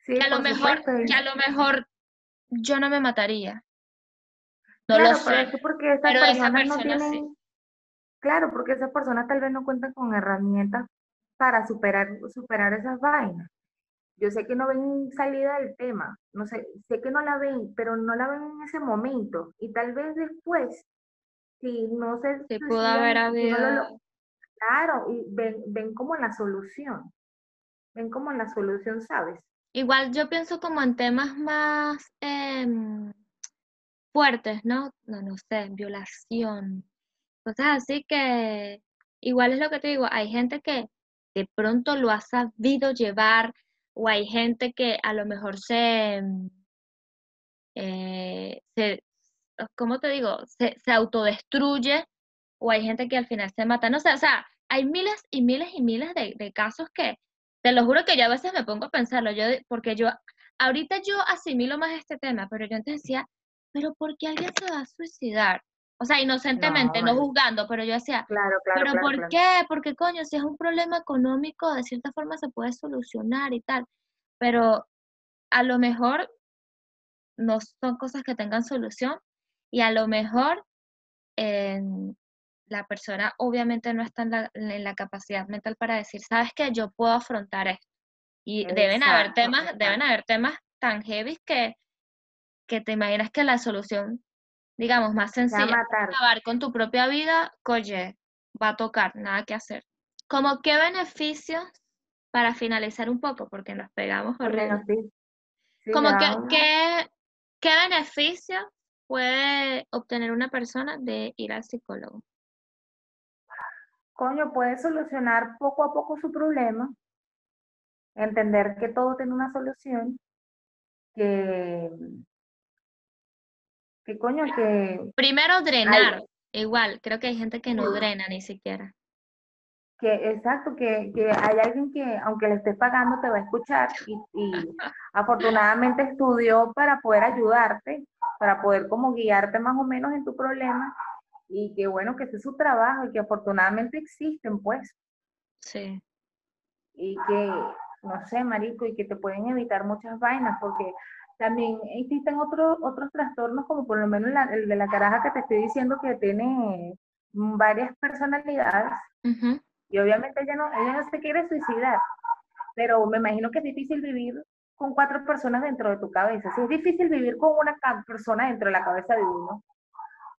[0.06, 1.86] que a lo mejor, que a lo mejor
[2.48, 3.62] yo no me mataría.
[4.88, 5.48] No lo sé.
[5.60, 7.34] Porque pero esa persona sí.
[8.20, 10.86] Claro, porque esas personas tal vez no cuentan con herramientas
[11.36, 13.48] para superar, superar esas vainas.
[14.20, 17.74] Yo sé que no ven salida del tema, no sé, sé que no la ven,
[17.76, 19.54] pero no la ven en ese momento.
[19.58, 20.84] Y tal vez después,
[21.60, 22.44] si no se...
[22.48, 23.56] Se pudo haber habido...
[24.56, 27.12] claro, y ven, ven como la solución.
[27.94, 29.38] Ven como la solución, ¿sabes?
[29.72, 33.12] Igual yo pienso como en temas más em,
[34.12, 34.90] fuertes, ¿no?
[35.04, 36.84] No, no sé, violación,
[37.44, 38.82] cosas así que
[39.20, 40.88] igual es lo que te digo, hay gente que
[41.34, 43.52] de pronto lo ha sabido llevar
[43.98, 46.22] o hay gente que a lo mejor se,
[47.74, 49.02] eh, se
[49.76, 50.38] ¿cómo te digo?
[50.46, 52.04] Se, se, autodestruye
[52.60, 53.90] o hay gente que al final se mata.
[53.90, 57.16] No sé, o sea, hay miles y miles y miles de, de casos que,
[57.62, 60.08] te lo juro que yo a veces me pongo a pensarlo, yo, porque yo,
[60.58, 63.26] ahorita yo asimilo más este tema, pero yo antes decía,
[63.72, 65.62] pero ¿por qué alguien se va a suicidar?
[66.00, 69.64] O sea, inocentemente, no, juzgando, pero yo decía, claro, claro, pero ¿por qué?
[69.68, 73.84] Porque coño, si es un problema económico, de cierta forma se puede solucionar y tal,
[74.38, 74.86] pero
[75.50, 76.30] a lo mejor
[77.36, 79.18] no son cosas que tengan solución
[79.72, 80.64] y a lo mejor
[81.36, 86.72] la persona obviamente no está en la, en la, capacidad mental para decir, sabes que
[86.72, 87.86] yo puedo afrontar esto.
[88.44, 91.76] Y deben haber temas, deben haber temas tan heavy que,
[92.66, 94.22] que te imaginas que la solución
[94.78, 98.16] digamos, más sencilla, acabar con tu propia vida, coye,
[98.60, 99.84] va a tocar, nada que hacer.
[100.28, 101.64] Como qué beneficios,
[102.30, 105.10] para finalizar un poco, porque nos pegamos horrible.
[105.92, 107.10] Como que, ¿qué,
[107.60, 108.64] qué beneficios
[109.06, 112.22] puede obtener una persona de ir al psicólogo?
[114.12, 116.92] Coño, puede solucionar poco a poco su problema,
[118.14, 120.18] entender que todo tiene una solución,
[121.14, 121.90] que
[124.08, 125.10] ¿Qué coño que...
[125.14, 128.94] Primero drenar, igual, creo que hay gente que no drena ni siquiera.
[130.00, 133.90] Que exacto, que, que hay alguien que aunque le estés pagando te va a escuchar
[134.06, 134.52] y, y
[135.12, 138.02] afortunadamente estudió para poder ayudarte,
[138.38, 140.96] para poder como guiarte más o menos en tu problema
[141.46, 144.96] y que bueno, que ese es su trabajo y que afortunadamente existen pues.
[145.60, 146.00] Sí.
[146.94, 147.52] Y que,
[148.04, 150.94] no sé, marico, y que te pueden evitar muchas vainas porque
[151.38, 155.38] también existen otros otros trastornos, como por lo menos el de la caraja que te
[155.40, 156.98] estoy diciendo que tiene
[157.32, 158.92] varias personalidades.
[159.90, 161.98] Y obviamente ella no, ella no se quiere suicidar,
[162.74, 164.34] pero me imagino que es difícil vivir
[164.74, 166.50] con cuatro personas dentro de tu cabeza.
[166.54, 167.76] Si es difícil vivir con una
[168.06, 169.62] persona dentro de la cabeza de uno,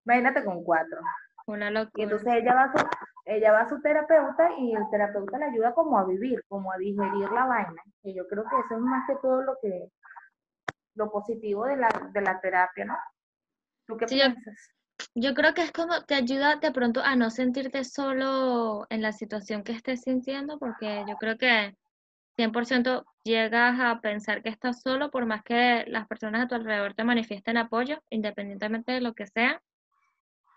[0.05, 1.01] imagínate con cuatro.
[1.47, 1.93] Una locura.
[1.97, 2.87] Y entonces ella va, a su,
[3.25, 6.77] ella va a su terapeuta y el terapeuta le ayuda como a vivir, como a
[6.77, 7.83] digerir la vaina.
[8.03, 9.91] Y yo creo que eso es más que todo lo que
[10.99, 12.97] lo positivo de la, de la terapia, ¿no?
[13.87, 14.75] ¿Tú qué piensas?
[15.15, 19.13] Yo, creo que es como te ayuda de pronto a no sentirte solo en la
[19.13, 21.75] situación que estés sintiendo, porque yo creo que
[22.37, 26.95] 100% llegas a pensar que estás solo por más que las personas a tu alrededor
[26.95, 29.63] te manifiesten apoyo, independientemente de lo que sea.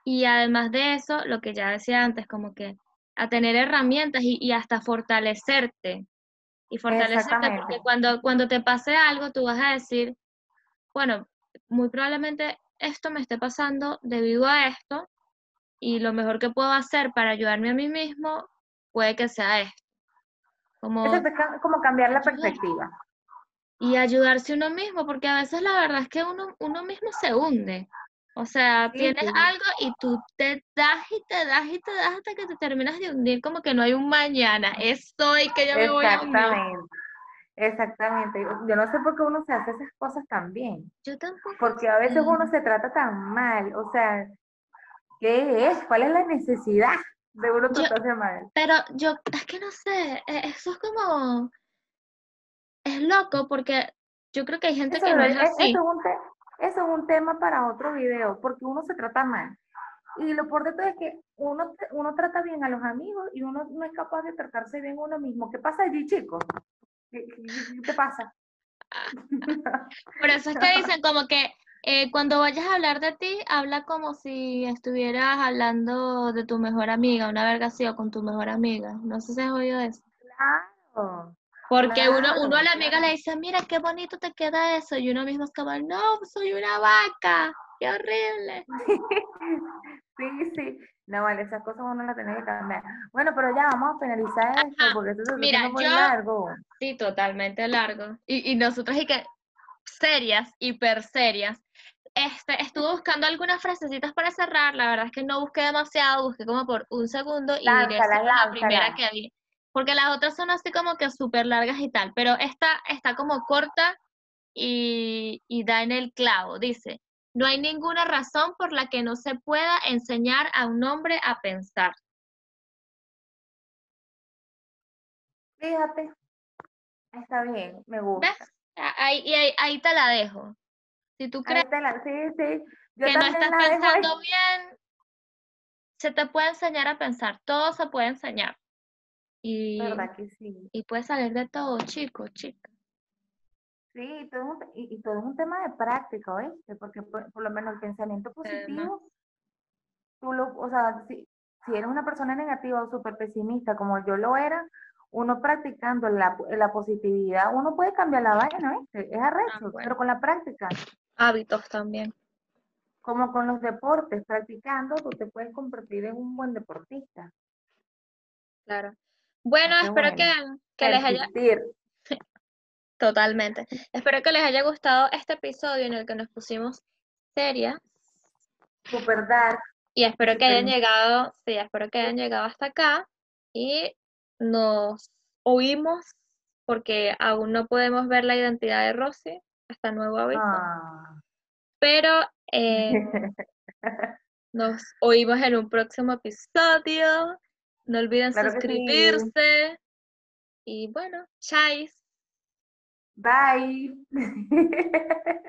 [0.04, 2.78] Y además de eso, lo que ya decía antes, como que
[3.16, 6.08] a tener herramientas y, hasta fortalecerte.
[6.70, 10.16] Y fortalecerte porque cuando, cuando te pase algo, tú vas a decir,
[10.94, 11.28] bueno,
[11.70, 15.08] muy probablemente esto me esté pasando debido a esto
[15.80, 18.48] y lo mejor que puedo hacer para ayudarme a mí mismo
[18.92, 19.84] puede que sea esto.
[20.80, 21.24] Como, es
[21.62, 22.90] como cambiar la perspectiva.
[23.80, 27.34] Y ayudarse uno mismo, porque a veces la verdad es que uno, uno mismo se
[27.34, 27.88] hunde.
[28.36, 32.34] O sea, tienes algo y tú te das y te das y te das hasta
[32.34, 34.74] que te terminas de hundir como que no hay un mañana.
[34.80, 36.38] Es hoy que yo me voy a hundir.
[36.38, 36.90] Exactamente.
[37.56, 38.42] Exactamente.
[38.68, 40.92] Yo no sé por qué uno se hace esas cosas tan bien.
[41.04, 41.56] Yo tampoco.
[41.60, 43.76] Porque a veces uno se trata tan mal.
[43.76, 44.28] O sea,
[45.20, 45.84] ¿qué es?
[45.86, 46.96] ¿Cuál es la necesidad
[47.34, 48.48] de uno tratarse mal?
[48.54, 51.52] Pero yo, es que no sé, e, eso es como,
[52.84, 53.94] es loco porque
[54.34, 55.74] yo creo que hay gente que no es, así.
[56.60, 59.58] Eso es, un tema para otro video, porque uno se trata mal.
[60.18, 63.66] Y lo por todo es que uno, uno trata bien a los amigos y uno
[63.70, 65.50] no es capaz de tratarse bien uno mismo.
[65.50, 66.44] ¿Qué pasa allí, chicos?
[67.12, 67.26] ¿Qué,
[67.86, 68.34] te pasa?
[70.20, 71.54] Por eso es que dicen como que
[71.84, 76.90] eh, cuando vayas a hablar de ti, habla como si estuvieras hablando de tu mejor
[76.90, 78.94] amiga, una verga así, o con tu mejor amiga.
[79.04, 80.02] No sé si has oído eso.
[80.94, 81.36] Claro.
[81.70, 85.10] Porque uno, uno a la amiga le dice, mira qué bonito te queda eso, y
[85.10, 88.66] uno mismo es como, no, soy una vaca, qué horrible.
[90.18, 90.78] sí, sí.
[91.08, 92.84] No, vale, esas cosas uno las tiene que cambiar.
[93.12, 96.50] Bueno, pero ya vamos a finalizar esto, porque esto es muy largo.
[96.80, 98.18] Sí, totalmente largo.
[98.26, 99.24] Y, y nosotros y que
[99.86, 101.62] serias, hiper serias.
[102.14, 106.46] Este, estuve buscando algunas frasecitas para cerrar, la verdad es que no busqué demasiado, busqué
[106.46, 109.34] como por un segundo y diré la primera que vi.
[109.72, 113.42] Porque las otras son así como que súper largas y tal, pero esta está como
[113.46, 113.98] corta
[114.54, 116.60] y, y da en el clavo.
[116.60, 117.00] Dice,
[117.34, 121.40] no hay ninguna razón por la que no se pueda enseñar a un hombre a
[121.42, 121.94] pensar.
[125.60, 126.12] Fíjate,
[127.14, 128.36] está bien, me gusta.
[128.76, 130.56] Ahí, ahí, ahí, te la dejo.
[131.18, 134.78] Si tú crees que no estás pensando bien,
[136.00, 138.58] se te puede enseñar a pensar, todo se puede enseñar.
[139.44, 140.68] Y, ¿Verdad que sí?
[140.72, 142.71] Y puede salir de todo, chico, chica.
[143.94, 146.76] Sí, todo y, todo es un tema de práctica, ¿oíste?
[146.78, 149.02] Porque por, lo menos el pensamiento positivo,
[150.22, 151.28] tú lo, o sea, si,
[151.66, 154.66] si eres una persona negativa o súper pesimista como yo lo era,
[155.12, 159.14] uno practicando la, la positividad, uno puede cambiar la vaina, ¿viste?
[159.14, 160.70] Es arrecho, ah, pero con la práctica.
[161.18, 162.14] Hábitos también.
[163.02, 167.30] Como con los deportes, practicando, tú te puedes convertir en un buen deportista.
[168.66, 168.94] Claro.
[169.44, 170.32] Bueno, espero que,
[170.78, 171.28] que les haya...
[173.02, 173.66] Totalmente.
[173.94, 176.84] Espero que les haya gustado este episodio en el que nos pusimos
[177.36, 177.80] serias.
[178.86, 179.60] Super dark.
[179.96, 183.10] Y espero que hayan llegado, sí, espero que hayan llegado hasta acá.
[183.54, 183.92] Y
[184.38, 185.10] nos
[185.42, 186.06] oímos
[186.68, 190.40] porque aún no podemos ver la identidad de Rosy, hasta nuevo aviso.
[190.44, 191.22] Ah.
[191.80, 192.22] Pero
[192.52, 192.92] eh,
[194.54, 197.40] nos oímos en un próximo episodio.
[197.86, 199.80] No olviden suscribirse.
[200.66, 202.01] Y bueno, chais.
[203.18, 203.90] Bye.